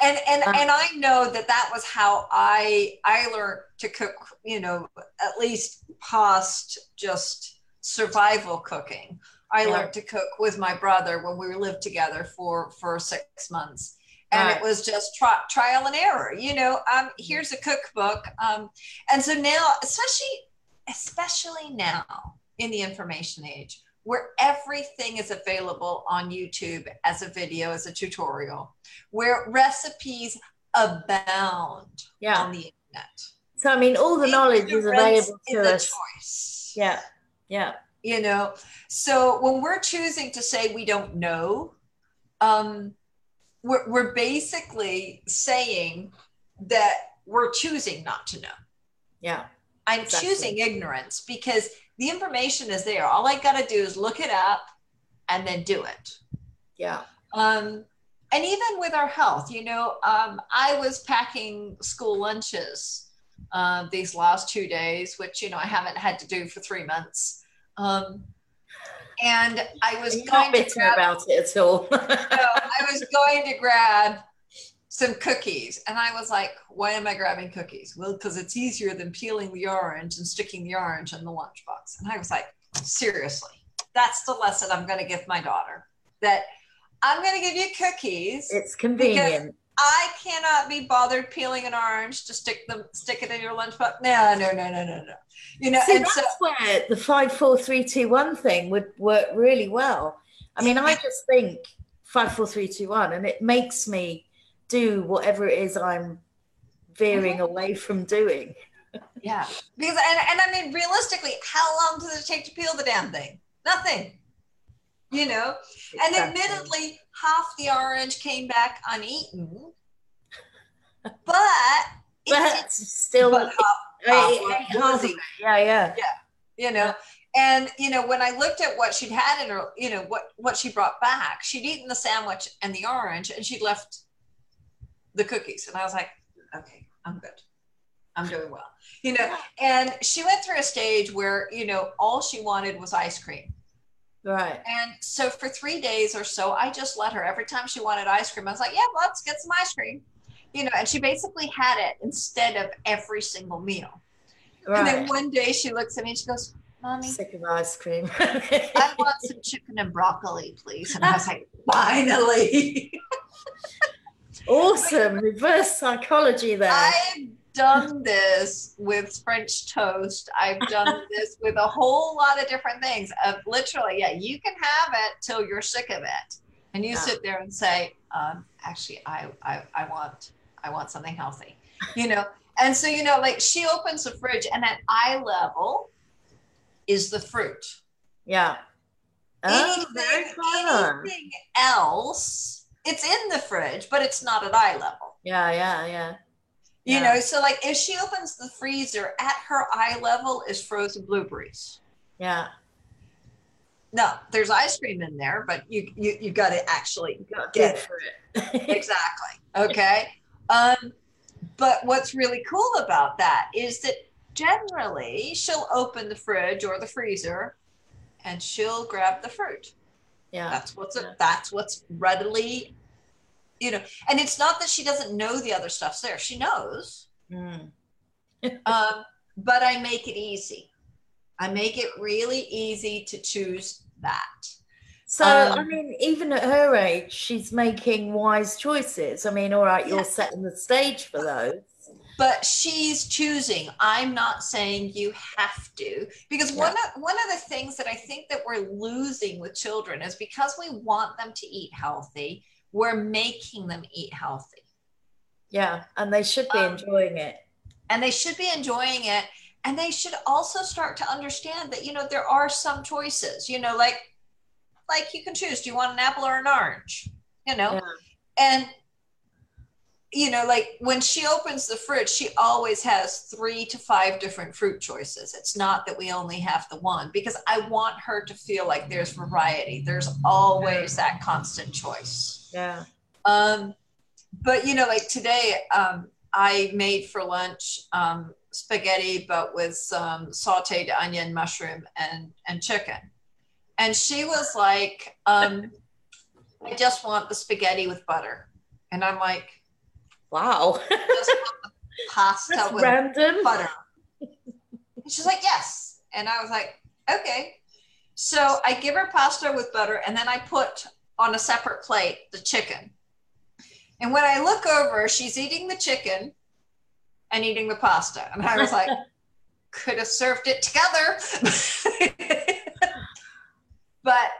And 0.00 0.18
and 0.28 0.42
um, 0.42 0.54
and 0.54 0.70
I 0.70 0.90
know 0.94 1.30
that 1.30 1.48
that 1.48 1.70
was 1.72 1.84
how 1.84 2.28
I 2.30 2.98
I 3.04 3.26
learned 3.32 3.60
to 3.78 3.88
cook, 3.88 4.14
you 4.44 4.60
know, 4.60 4.86
at 4.98 5.38
least 5.40 5.84
past 6.00 6.78
just 6.94 7.60
survival 7.80 8.58
cooking. 8.58 9.18
I 9.50 9.64
yeah. 9.64 9.70
learned 9.70 9.94
to 9.94 10.02
cook 10.02 10.28
with 10.38 10.58
my 10.58 10.76
brother 10.76 11.24
when 11.24 11.38
we 11.38 11.52
lived 11.56 11.82
together 11.82 12.28
for 12.36 12.70
for 12.72 12.98
six 12.98 13.50
months, 13.50 13.96
and 14.30 14.46
right. 14.46 14.56
it 14.58 14.62
was 14.62 14.84
just 14.84 15.16
tri- 15.16 15.42
trial 15.50 15.86
and 15.86 15.96
error. 15.96 16.34
You 16.34 16.54
know, 16.54 16.80
um, 16.94 17.08
here's 17.18 17.50
a 17.52 17.56
cookbook, 17.56 18.24
um, 18.46 18.68
and 19.10 19.22
so 19.22 19.32
now, 19.34 19.66
especially 19.82 20.28
especially 20.86 21.70
now 21.70 22.37
in 22.58 22.70
the 22.70 22.80
information 22.80 23.46
age, 23.46 23.82
where 24.04 24.30
everything 24.38 25.16
is 25.16 25.30
available 25.30 26.04
on 26.08 26.30
YouTube 26.30 26.86
as 27.04 27.22
a 27.22 27.28
video, 27.28 27.70
as 27.70 27.86
a 27.86 27.92
tutorial, 27.92 28.74
where 29.10 29.46
recipes 29.48 30.38
abound 30.74 32.04
yeah. 32.20 32.38
on 32.38 32.52
the 32.52 32.58
internet. 32.58 33.22
So 33.56 33.70
I 33.70 33.78
mean, 33.78 33.96
all 33.96 34.18
the 34.18 34.28
knowledge 34.28 34.70
is 34.72 34.84
available 34.84 35.40
to 35.48 35.74
us. 35.74 35.90
Choice. 35.90 36.72
Yeah, 36.76 37.00
yeah 37.48 37.72
you 38.02 38.20
know 38.20 38.54
so 38.88 39.40
when 39.40 39.60
we're 39.60 39.80
choosing 39.80 40.30
to 40.30 40.42
say 40.42 40.74
we 40.74 40.84
don't 40.84 41.16
know 41.16 41.74
um 42.40 42.94
we're, 43.62 43.88
we're 43.88 44.14
basically 44.14 45.22
saying 45.26 46.12
that 46.60 46.94
we're 47.26 47.50
choosing 47.50 48.04
not 48.04 48.26
to 48.26 48.40
know 48.40 48.48
yeah 49.20 49.44
i'm 49.86 50.02
exactly. 50.02 50.28
choosing 50.28 50.58
ignorance 50.58 51.24
because 51.26 51.68
the 51.98 52.08
information 52.08 52.70
is 52.70 52.84
there 52.84 53.06
all 53.06 53.26
i 53.26 53.38
got 53.38 53.58
to 53.58 53.66
do 53.66 53.80
is 53.80 53.96
look 53.96 54.20
it 54.20 54.30
up 54.30 54.62
and 55.28 55.46
then 55.46 55.62
do 55.62 55.82
it 55.82 56.18
yeah 56.76 57.00
um 57.34 57.84
and 58.30 58.44
even 58.44 58.78
with 58.78 58.94
our 58.94 59.08
health 59.08 59.50
you 59.50 59.64
know 59.64 59.96
um 60.04 60.40
i 60.52 60.78
was 60.78 61.00
packing 61.00 61.76
school 61.80 62.18
lunches 62.18 63.08
uh, 63.52 63.86
these 63.90 64.14
last 64.14 64.48
two 64.48 64.66
days, 64.66 65.18
which 65.18 65.42
you 65.42 65.50
know 65.50 65.56
I 65.56 65.66
haven't 65.66 65.96
had 65.96 66.18
to 66.20 66.28
do 66.28 66.46
for 66.46 66.60
three 66.60 66.84
months. 66.84 67.44
Um, 67.76 68.24
and 69.24 69.66
I 69.82 70.00
was 70.00 70.14
going 70.22 70.52
to 70.52 70.70
grab, 70.74 70.94
about 70.94 71.22
it 71.26 71.50
at 71.50 71.60
all. 71.60 71.88
no, 71.92 71.98
I 72.00 72.92
was 72.92 73.04
going 73.12 73.52
to 73.52 73.58
grab 73.58 74.18
some 74.98 75.14
cookies, 75.14 75.80
and 75.86 75.96
I 75.96 76.12
was 76.12 76.28
like, 76.28 76.56
"Why 76.70 76.90
am 76.90 77.06
I 77.06 77.14
grabbing 77.14 77.52
cookies?" 77.52 77.96
Well, 77.96 78.14
because 78.14 78.36
it's 78.36 78.56
easier 78.56 78.94
than 78.94 79.12
peeling 79.12 79.52
the 79.54 79.68
orange 79.68 80.18
and 80.18 80.26
sticking 80.26 80.64
the 80.64 80.74
orange 80.74 81.12
in 81.12 81.24
the 81.24 81.30
lunchbox. 81.30 82.00
And 82.00 82.10
I 82.10 82.18
was 82.18 82.32
like, 82.32 82.52
"Seriously, 82.82 83.62
that's 83.94 84.24
the 84.24 84.32
lesson 84.32 84.70
I'm 84.72 84.88
going 84.88 84.98
to 84.98 85.04
give 85.04 85.24
my 85.28 85.40
daughter. 85.40 85.86
That 86.20 86.42
I'm 87.00 87.22
going 87.22 87.36
to 87.36 87.40
give 87.40 87.54
you 87.54 87.68
cookies. 87.78 88.48
It's 88.50 88.74
convenient." 88.74 89.54
I 89.80 90.08
cannot 90.20 90.68
be 90.68 90.88
bothered 90.88 91.30
peeling 91.30 91.64
an 91.64 91.74
orange 91.74 92.24
to 92.26 92.34
stick 92.34 92.66
them 92.66 92.82
stick 92.92 93.22
it 93.22 93.30
in 93.30 93.40
your 93.40 93.56
lunchbox. 93.56 94.02
No, 94.02 94.34
no, 94.36 94.50
no, 94.50 94.68
no, 94.68 94.84
no, 94.84 95.04
no. 95.04 95.14
You 95.60 95.70
know, 95.70 95.80
See, 95.86 95.94
and 95.94 96.04
that's 96.04 96.14
so, 96.16 96.22
where 96.40 96.86
the 96.88 96.96
five, 96.96 97.32
four, 97.32 97.56
three, 97.56 97.84
two, 97.84 98.08
one 98.08 98.34
thing 98.34 98.68
would 98.70 98.90
work 98.98 99.26
really 99.36 99.68
well. 99.68 100.18
I 100.56 100.64
mean, 100.64 100.76
I 100.76 100.94
just 100.94 101.24
think 101.30 101.60
five, 102.02 102.32
four, 102.32 102.48
three, 102.48 102.66
two, 102.66 102.88
one, 102.88 103.12
and 103.12 103.24
it 103.24 103.40
makes 103.40 103.86
me 103.86 104.24
do 104.68 105.02
whatever 105.02 105.48
it 105.48 105.58
is 105.58 105.76
I'm 105.76 106.18
veering 106.94 107.34
mm-hmm. 107.34 107.42
away 107.42 107.74
from 107.74 108.04
doing. 108.04 108.54
yeah, 109.22 109.46
because 109.76 109.96
and, 109.96 110.18
and 110.30 110.40
I 110.40 110.50
mean, 110.52 110.72
realistically, 110.72 111.32
how 111.44 111.66
long 111.76 112.00
does 112.00 112.20
it 112.20 112.26
take 112.26 112.44
to 112.44 112.50
peel 112.52 112.72
the 112.76 112.84
damn 112.84 113.10
thing? 113.10 113.40
Nothing. 113.64 114.12
You 115.10 115.26
know, 115.26 115.54
exactly. 115.94 116.18
and 116.18 116.28
admittedly, 116.28 117.00
half 117.20 117.54
the 117.58 117.70
orange 117.74 118.20
came 118.20 118.46
back 118.46 118.82
uneaten, 118.90 119.72
but 121.02 121.14
but 121.24 122.64
it's 122.64 122.92
still 122.92 123.30
but 123.30 123.50
half, 124.06 124.38
half 124.70 125.02
yeah, 125.40 125.56
yeah, 125.56 125.94
yeah. 125.96 126.04
You 126.58 126.72
know, 126.72 126.94
and 127.34 127.70
you 127.78 127.88
know 127.88 128.06
when 128.06 128.20
I 128.20 128.36
looked 128.36 128.60
at 128.60 128.76
what 128.76 128.92
she'd 128.92 129.10
had 129.10 129.42
in 129.42 129.50
her, 129.50 129.70
you 129.78 129.88
know 129.88 130.02
what 130.08 130.32
what 130.36 130.58
she 130.58 130.70
brought 130.70 131.00
back, 131.00 131.42
she'd 131.42 131.64
eaten 131.64 131.88
the 131.88 131.94
sandwich 131.94 132.50
and 132.60 132.74
the 132.74 132.84
orange, 132.86 133.30
and 133.30 133.46
she'd 133.46 133.62
left 133.62 134.00
the 135.18 135.24
cookies, 135.24 135.68
and 135.68 135.76
I 135.76 135.84
was 135.84 135.92
like, 135.92 136.08
okay, 136.54 136.88
I'm 137.04 137.18
good. 137.18 137.30
I'm 138.16 138.28
doing 138.36 138.50
well. 138.50 138.64
You 139.02 139.14
know, 139.14 139.34
and 139.60 139.92
she 140.02 140.24
went 140.24 140.44
through 140.44 140.58
a 140.58 140.62
stage 140.62 141.12
where, 141.12 141.48
you 141.52 141.66
know, 141.66 141.90
all 141.98 142.22
she 142.22 142.40
wanted 142.40 142.80
was 142.80 142.92
ice 142.92 143.22
cream. 143.22 143.52
Right. 144.24 144.60
And 144.66 144.92
so 145.00 145.30
for 145.30 145.48
three 145.48 145.80
days 145.80 146.14
or 146.14 146.24
so, 146.24 146.52
I 146.52 146.70
just 146.70 146.98
let 146.98 147.12
her 147.12 147.24
every 147.24 147.44
time 147.44 147.66
she 147.66 147.80
wanted 147.80 148.06
ice 148.06 148.32
cream. 148.32 148.48
I 148.48 148.50
was 148.50 148.60
like, 148.60 148.74
yeah, 148.74 148.80
let's 149.00 149.22
get 149.22 149.40
some 149.40 149.50
ice 149.60 149.72
cream. 149.72 150.02
You 150.52 150.64
know, 150.64 150.70
and 150.76 150.88
she 150.88 150.98
basically 150.98 151.46
had 151.54 151.78
it 151.78 151.96
instead 152.02 152.56
of 152.56 152.70
every 152.84 153.22
single 153.22 153.60
meal. 153.60 154.00
Right. 154.66 154.78
And 154.78 154.86
then 154.86 155.06
one 155.06 155.30
day 155.30 155.52
she 155.52 155.72
looks 155.72 155.96
at 155.98 156.04
me 156.04 156.10
and 156.10 156.18
she 156.18 156.26
goes, 156.26 156.54
Mommy, 156.82 157.08
sick 157.08 157.34
of 157.34 157.42
ice 157.44 157.76
cream. 157.76 158.08
I 158.18 158.94
want 158.98 159.16
some 159.22 159.38
chicken 159.42 159.78
and 159.78 159.92
broccoli, 159.92 160.54
please. 160.62 160.94
And 160.94 161.04
I 161.04 161.12
was 161.12 161.26
like, 161.26 161.48
finally. 161.72 162.92
Awesome. 164.48 165.16
Reverse 165.16 165.76
psychology 165.76 166.54
there. 166.54 166.72
I've 166.72 167.28
done 167.52 168.02
this 168.02 168.74
with 168.78 169.20
French 169.24 169.72
toast. 169.72 170.30
I've 170.40 170.60
done 170.68 171.02
this 171.10 171.36
with 171.42 171.56
a 171.56 171.66
whole 171.66 172.16
lot 172.16 172.40
of 172.40 172.48
different 172.48 172.82
things. 172.82 173.10
Of 173.26 173.36
literally, 173.46 173.98
yeah, 173.98 174.12
you 174.12 174.40
can 174.40 174.54
have 174.54 174.94
it 174.94 175.20
till 175.20 175.44
you're 175.44 175.62
sick 175.62 175.90
of 175.90 176.02
it, 176.02 176.36
and 176.74 176.84
you 176.84 176.92
yeah. 176.92 177.00
sit 177.00 177.22
there 177.22 177.38
and 177.38 177.52
say, 177.52 177.94
um, 178.14 178.44
"Actually, 178.64 179.02
I, 179.06 179.28
I, 179.42 179.62
I 179.74 179.88
want, 179.88 180.32
I 180.62 180.70
want 180.70 180.90
something 180.90 181.14
healthy," 181.14 181.56
you 181.96 182.08
know. 182.08 182.24
And 182.60 182.76
so, 182.76 182.88
you 182.88 183.04
know, 183.04 183.18
like 183.20 183.40
she 183.40 183.66
opens 183.66 184.04
the 184.04 184.12
fridge, 184.12 184.46
and 184.52 184.64
at 184.64 184.78
eye 184.88 185.20
level 185.24 185.90
is 186.86 187.10
the 187.10 187.20
fruit. 187.20 187.64
Yeah. 188.24 188.56
Oh, 189.44 189.86
anything, 189.94 190.34
anything 190.56 191.30
else, 191.56 192.57
it's 192.84 193.04
in 193.04 193.28
the 193.30 193.38
fridge, 193.38 193.88
but 193.90 194.02
it's 194.02 194.22
not 194.22 194.44
at 194.44 194.54
eye 194.54 194.74
level. 194.74 195.16
Yeah, 195.24 195.50
yeah, 195.52 195.86
yeah. 195.86 196.14
You 196.84 196.94
yeah. 196.94 197.14
know, 197.14 197.20
so 197.20 197.40
like 197.40 197.58
if 197.64 197.76
she 197.76 197.96
opens 198.02 198.36
the 198.36 198.48
freezer 198.58 199.12
at 199.20 199.36
her 199.48 199.66
eye 199.72 199.98
level 200.00 200.42
is 200.48 200.62
frozen 200.62 201.04
blueberries. 201.04 201.80
Yeah. 202.18 202.48
No, 203.92 204.12
there's 204.32 204.50
ice 204.50 204.78
cream 204.78 205.02
in 205.02 205.16
there, 205.16 205.44
but 205.46 205.64
you 205.70 205.90
you 205.96 206.16
you 206.20 206.30
got 206.30 206.50
to 206.50 206.70
actually 206.70 207.20
get 207.52 207.76
it. 207.76 207.78
for 207.78 207.98
it. 208.04 208.68
exactly. 208.68 209.34
Okay. 209.56 210.06
Um, 210.50 210.92
but 211.56 211.84
what's 211.84 212.14
really 212.14 212.44
cool 212.48 212.70
about 212.78 213.18
that 213.18 213.48
is 213.56 213.80
that 213.80 213.94
generally 214.34 215.34
she'll 215.34 215.66
open 215.74 216.08
the 216.08 216.14
fridge 216.14 216.64
or 216.64 216.78
the 216.78 216.86
freezer 216.86 217.56
and 218.24 218.40
she'll 218.40 218.84
grab 218.84 219.20
the 219.22 219.28
fruit. 219.28 219.72
Yeah. 220.32 220.50
That's 220.50 220.76
what's 220.76 220.96
yeah. 220.96 221.12
that's 221.18 221.52
what's 221.52 221.84
readily 221.90 222.74
you 223.60 223.70
know, 223.72 223.80
and 224.08 224.20
it's 224.20 224.38
not 224.38 224.60
that 224.60 224.68
she 224.68 224.84
doesn't 224.84 225.16
know 225.16 225.40
the 225.40 225.52
other 225.52 225.68
stuff's 225.68 226.00
there. 226.00 226.18
She 226.18 226.38
knows. 226.38 227.08
Mm. 227.32 227.70
um, 228.66 229.04
but 229.36 229.62
I 229.62 229.80
make 229.80 230.06
it 230.08 230.18
easy. 230.18 230.70
I 231.38 231.48
make 231.48 231.78
it 231.78 231.90
really 231.98 232.40
easy 232.50 233.04
to 233.08 233.18
choose 233.20 233.82
that. 234.00 234.48
So, 235.06 235.24
um, 235.24 235.58
I 235.58 235.64
mean, 235.64 235.96
even 236.00 236.32
at 236.32 236.42
her 236.42 236.74
age, 236.74 237.12
she's 237.12 237.52
making 237.52 238.12
wise 238.12 238.56
choices. 238.56 239.24
I 239.24 239.30
mean, 239.30 239.52
all 239.52 239.64
right, 239.64 239.86
you're 239.86 239.98
yeah. 239.98 240.02
setting 240.02 240.42
the 240.42 240.54
stage 240.54 241.06
for 241.06 241.22
those. 241.22 241.62
But 242.18 242.44
she's 242.44 243.06
choosing. 243.06 243.70
I'm 243.80 244.12
not 244.12 244.42
saying 244.42 244.92
you 244.94 245.14
have 245.36 245.74
to, 245.76 246.06
because 246.28 246.50
yeah. 246.50 246.58
one 246.58 246.72
of 246.72 247.02
one 247.02 247.14
of 247.14 247.30
the 247.32 247.48
things 247.48 247.76
that 247.76 247.86
I 247.86 247.94
think 247.94 248.28
that 248.28 248.42
we're 248.46 248.68
losing 248.70 249.38
with 249.38 249.54
children 249.54 250.02
is 250.02 250.16
because 250.16 250.56
we 250.58 250.78
want 250.80 251.16
them 251.16 251.32
to 251.34 251.46
eat 251.46 251.72
healthy 251.72 252.44
we're 252.72 252.96
making 252.96 253.66
them 253.66 253.82
eat 253.92 254.12
healthy. 254.12 254.62
Yeah, 255.50 255.84
and 255.96 256.12
they 256.12 256.22
should 256.22 256.48
be 256.52 256.58
um, 256.58 256.72
enjoying 256.72 257.16
it. 257.16 257.36
And 257.90 258.02
they 258.02 258.10
should 258.10 258.36
be 258.36 258.48
enjoying 258.54 259.04
it. 259.04 259.24
and 259.64 259.78
they 259.78 259.90
should 259.90 260.14
also 260.26 260.62
start 260.62 260.96
to 260.98 261.10
understand 261.10 261.72
that 261.72 261.84
you 261.84 261.92
know 261.92 262.06
there 262.08 262.26
are 262.26 262.48
some 262.48 262.82
choices 262.84 263.48
you 263.48 263.58
know 263.58 263.76
like 263.76 264.14
like 264.88 265.08
you 265.12 265.24
can 265.24 265.34
choose 265.34 265.62
do 265.62 265.70
you 265.70 265.76
want 265.76 265.92
an 265.92 265.98
apple 265.98 266.24
or 266.24 266.38
an 266.38 266.46
orange 266.46 267.10
you 267.44 267.56
know 267.56 267.72
yeah. 267.72 267.80
and 268.38 268.68
you 270.12 270.30
know 270.30 270.44
like 270.46 270.76
when 270.80 271.00
she 271.00 271.26
opens 271.26 271.66
the 271.66 271.76
fridge 271.76 272.08
she 272.08 272.28
always 272.38 272.82
has 272.82 273.20
three 273.34 273.64
to 273.66 273.76
five 273.76 274.18
different 274.20 274.54
fruit 274.54 274.80
choices. 274.80 275.34
It's 275.34 275.56
not 275.56 275.84
that 275.86 275.98
we 275.98 276.10
only 276.10 276.40
have 276.40 276.66
the 276.70 276.78
one 276.78 277.10
because 277.12 277.36
i 277.46 277.60
want 277.68 278.00
her 278.00 278.24
to 278.24 278.34
feel 278.34 278.66
like 278.66 278.88
there's 278.88 279.12
variety. 279.12 279.82
There's 279.84 280.08
always 280.24 280.96
that 280.96 281.20
constant 281.20 281.72
choice. 281.72 282.50
Yeah. 282.54 282.84
Um 283.24 283.74
but 284.42 284.66
you 284.66 284.74
know 284.74 284.86
like 284.86 285.08
today 285.08 285.62
um 285.74 286.08
i 286.32 286.70
made 286.74 287.06
for 287.06 287.24
lunch 287.24 287.80
um 287.92 288.34
spaghetti 288.50 289.24
but 289.26 289.54
with 289.54 289.74
some 289.74 290.26
sauteed 290.26 290.90
onion 290.98 291.34
mushroom 291.34 291.86
and 291.96 292.32
and 292.46 292.62
chicken. 292.62 292.96
And 293.78 293.94
she 293.94 294.24
was 294.24 294.54
like, 294.56 295.16
um, 295.26 295.70
I 296.66 296.74
just 296.74 297.04
want 297.04 297.28
the 297.28 297.34
spaghetti 297.34 297.86
with 297.86 298.04
butter. 298.06 298.48
And 298.90 299.04
I'm 299.04 299.18
like, 299.20 299.57
Wow. 300.30 300.80
pasta 302.10 302.54
That's 302.56 302.72
with 302.72 302.82
random. 302.82 303.42
butter. 303.42 303.68
And 304.20 305.10
she's 305.12 305.26
like, 305.26 305.42
Yes. 305.42 306.00
And 306.12 306.28
I 306.28 306.42
was 306.42 306.50
like, 306.50 306.80
Okay. 307.10 307.54
So 308.14 308.58
I 308.64 308.74
give 308.74 308.94
her 308.94 309.08
pasta 309.12 309.52
with 309.54 309.72
butter 309.72 310.00
and 310.06 310.16
then 310.16 310.28
I 310.28 310.38
put 310.38 310.86
on 311.18 311.34
a 311.34 311.38
separate 311.38 311.82
plate 311.82 312.30
the 312.32 312.38
chicken. 312.38 312.90
And 314.00 314.12
when 314.12 314.24
I 314.24 314.42
look 314.42 314.66
over, 314.66 315.08
she's 315.08 315.38
eating 315.38 315.66
the 315.66 315.76
chicken 315.76 316.32
and 317.32 317.44
eating 317.44 317.68
the 317.68 317.76
pasta. 317.76 318.30
And 318.32 318.44
I 318.44 318.56
was 318.58 318.72
like, 318.72 318.88
could 319.70 319.98
have 319.98 320.06
served 320.06 320.46
it 320.46 320.62
together. 320.62 321.18
but 324.02 324.30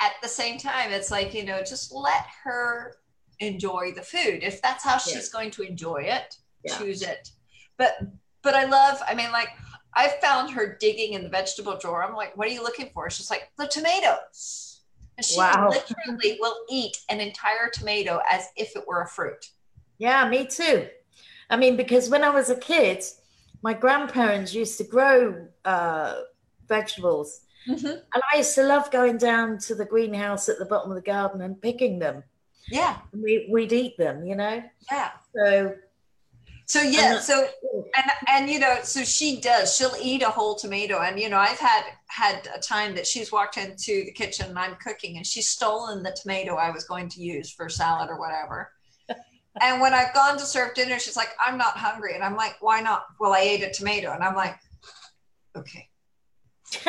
at 0.00 0.12
the 0.22 0.28
same 0.28 0.58
time 0.58 0.92
it's 0.92 1.10
like 1.10 1.32
you 1.34 1.44
know 1.44 1.60
just 1.60 1.92
let 1.92 2.26
her 2.44 2.96
enjoy 3.40 3.92
the 3.94 4.02
food. 4.02 4.42
If 4.42 4.62
that's 4.62 4.84
how 4.84 4.98
she's 4.98 5.28
going 5.28 5.50
to 5.52 5.62
enjoy 5.62 6.02
it 6.02 6.36
yeah. 6.66 6.78
choose 6.78 7.02
it. 7.02 7.30
But 7.76 7.94
but 8.42 8.54
i 8.54 8.64
love 8.64 9.02
i 9.08 9.14
mean 9.14 9.32
like 9.32 9.48
i 9.94 10.08
found 10.22 10.50
her 10.52 10.76
digging 10.78 11.14
in 11.14 11.22
the 11.22 11.28
vegetable 11.28 11.78
drawer. 11.78 12.04
I'm 12.04 12.14
like 12.14 12.36
what 12.36 12.48
are 12.48 12.52
you 12.52 12.62
looking 12.62 12.90
for? 12.92 13.08
She's 13.10 13.30
like 13.30 13.50
the 13.58 13.66
tomatoes. 13.66 14.80
And 15.16 15.24
she 15.24 15.38
wow. 15.38 15.70
literally 15.70 16.38
will 16.40 16.56
eat 16.70 16.98
an 17.08 17.20
entire 17.20 17.70
tomato 17.72 18.20
as 18.30 18.48
if 18.56 18.76
it 18.76 18.86
were 18.86 19.02
a 19.02 19.08
fruit. 19.08 19.50
Yeah 19.98 20.28
me 20.28 20.46
too. 20.46 20.88
I 21.50 21.56
mean 21.56 21.76
because 21.76 22.10
when 22.10 22.24
i 22.24 22.30
was 22.30 22.50
a 22.50 22.56
kid 22.56 23.04
my 23.62 23.72
grandparents 23.72 24.54
used 24.54 24.78
to 24.78 24.84
grow 24.84 25.48
uh, 25.64 26.14
vegetables. 26.68 27.40
Mm-hmm. 27.66 27.86
And 27.86 28.22
I 28.32 28.36
used 28.36 28.54
to 28.56 28.62
love 28.62 28.92
going 28.92 29.16
down 29.16 29.58
to 29.60 29.74
the 29.74 29.84
greenhouse 29.84 30.48
at 30.48 30.58
the 30.58 30.66
bottom 30.66 30.90
of 30.92 30.94
the 30.94 31.02
garden 31.02 31.40
and 31.40 31.60
picking 31.60 31.98
them. 31.98 32.22
Yeah. 32.70 32.98
We, 33.12 33.48
we'd 33.50 33.72
eat 33.72 33.96
them, 33.96 34.24
you 34.26 34.36
know? 34.36 34.62
Yeah. 34.90 35.10
So 35.34 35.74
so 36.68 36.82
yeah, 36.82 37.20
so 37.20 37.46
and 37.64 38.10
and 38.28 38.50
you 38.50 38.58
know, 38.58 38.78
so 38.82 39.04
she 39.04 39.40
does. 39.40 39.76
She'll 39.76 39.94
eat 40.02 40.22
a 40.22 40.30
whole 40.30 40.56
tomato, 40.56 41.00
and 41.00 41.18
you 41.18 41.28
know, 41.28 41.38
I've 41.38 41.60
had 41.60 41.84
had 42.08 42.48
a 42.52 42.58
time 42.58 42.96
that 42.96 43.06
she's 43.06 43.30
walked 43.30 43.56
into 43.56 44.04
the 44.04 44.10
kitchen 44.10 44.48
and 44.48 44.58
I'm 44.58 44.74
cooking, 44.74 45.16
and 45.16 45.24
she's 45.24 45.48
stolen 45.48 46.02
the 46.02 46.16
tomato 46.20 46.56
I 46.56 46.72
was 46.72 46.82
going 46.82 47.08
to 47.10 47.22
use 47.22 47.52
for 47.52 47.68
salad 47.68 48.10
or 48.10 48.18
whatever. 48.18 48.72
and 49.60 49.80
when 49.80 49.94
I've 49.94 50.12
gone 50.12 50.38
to 50.38 50.44
serve 50.44 50.74
dinner, 50.74 50.98
she's 50.98 51.16
like, 51.16 51.28
"I'm 51.40 51.56
not 51.56 51.76
hungry," 51.76 52.16
and 52.16 52.24
I'm 52.24 52.34
like, 52.34 52.56
"Why 52.60 52.80
not?" 52.80 53.04
Well, 53.20 53.32
I 53.32 53.40
ate 53.40 53.62
a 53.62 53.70
tomato, 53.70 54.12
and 54.12 54.24
I'm 54.24 54.34
like, 54.34 54.58
"Okay." 55.54 55.88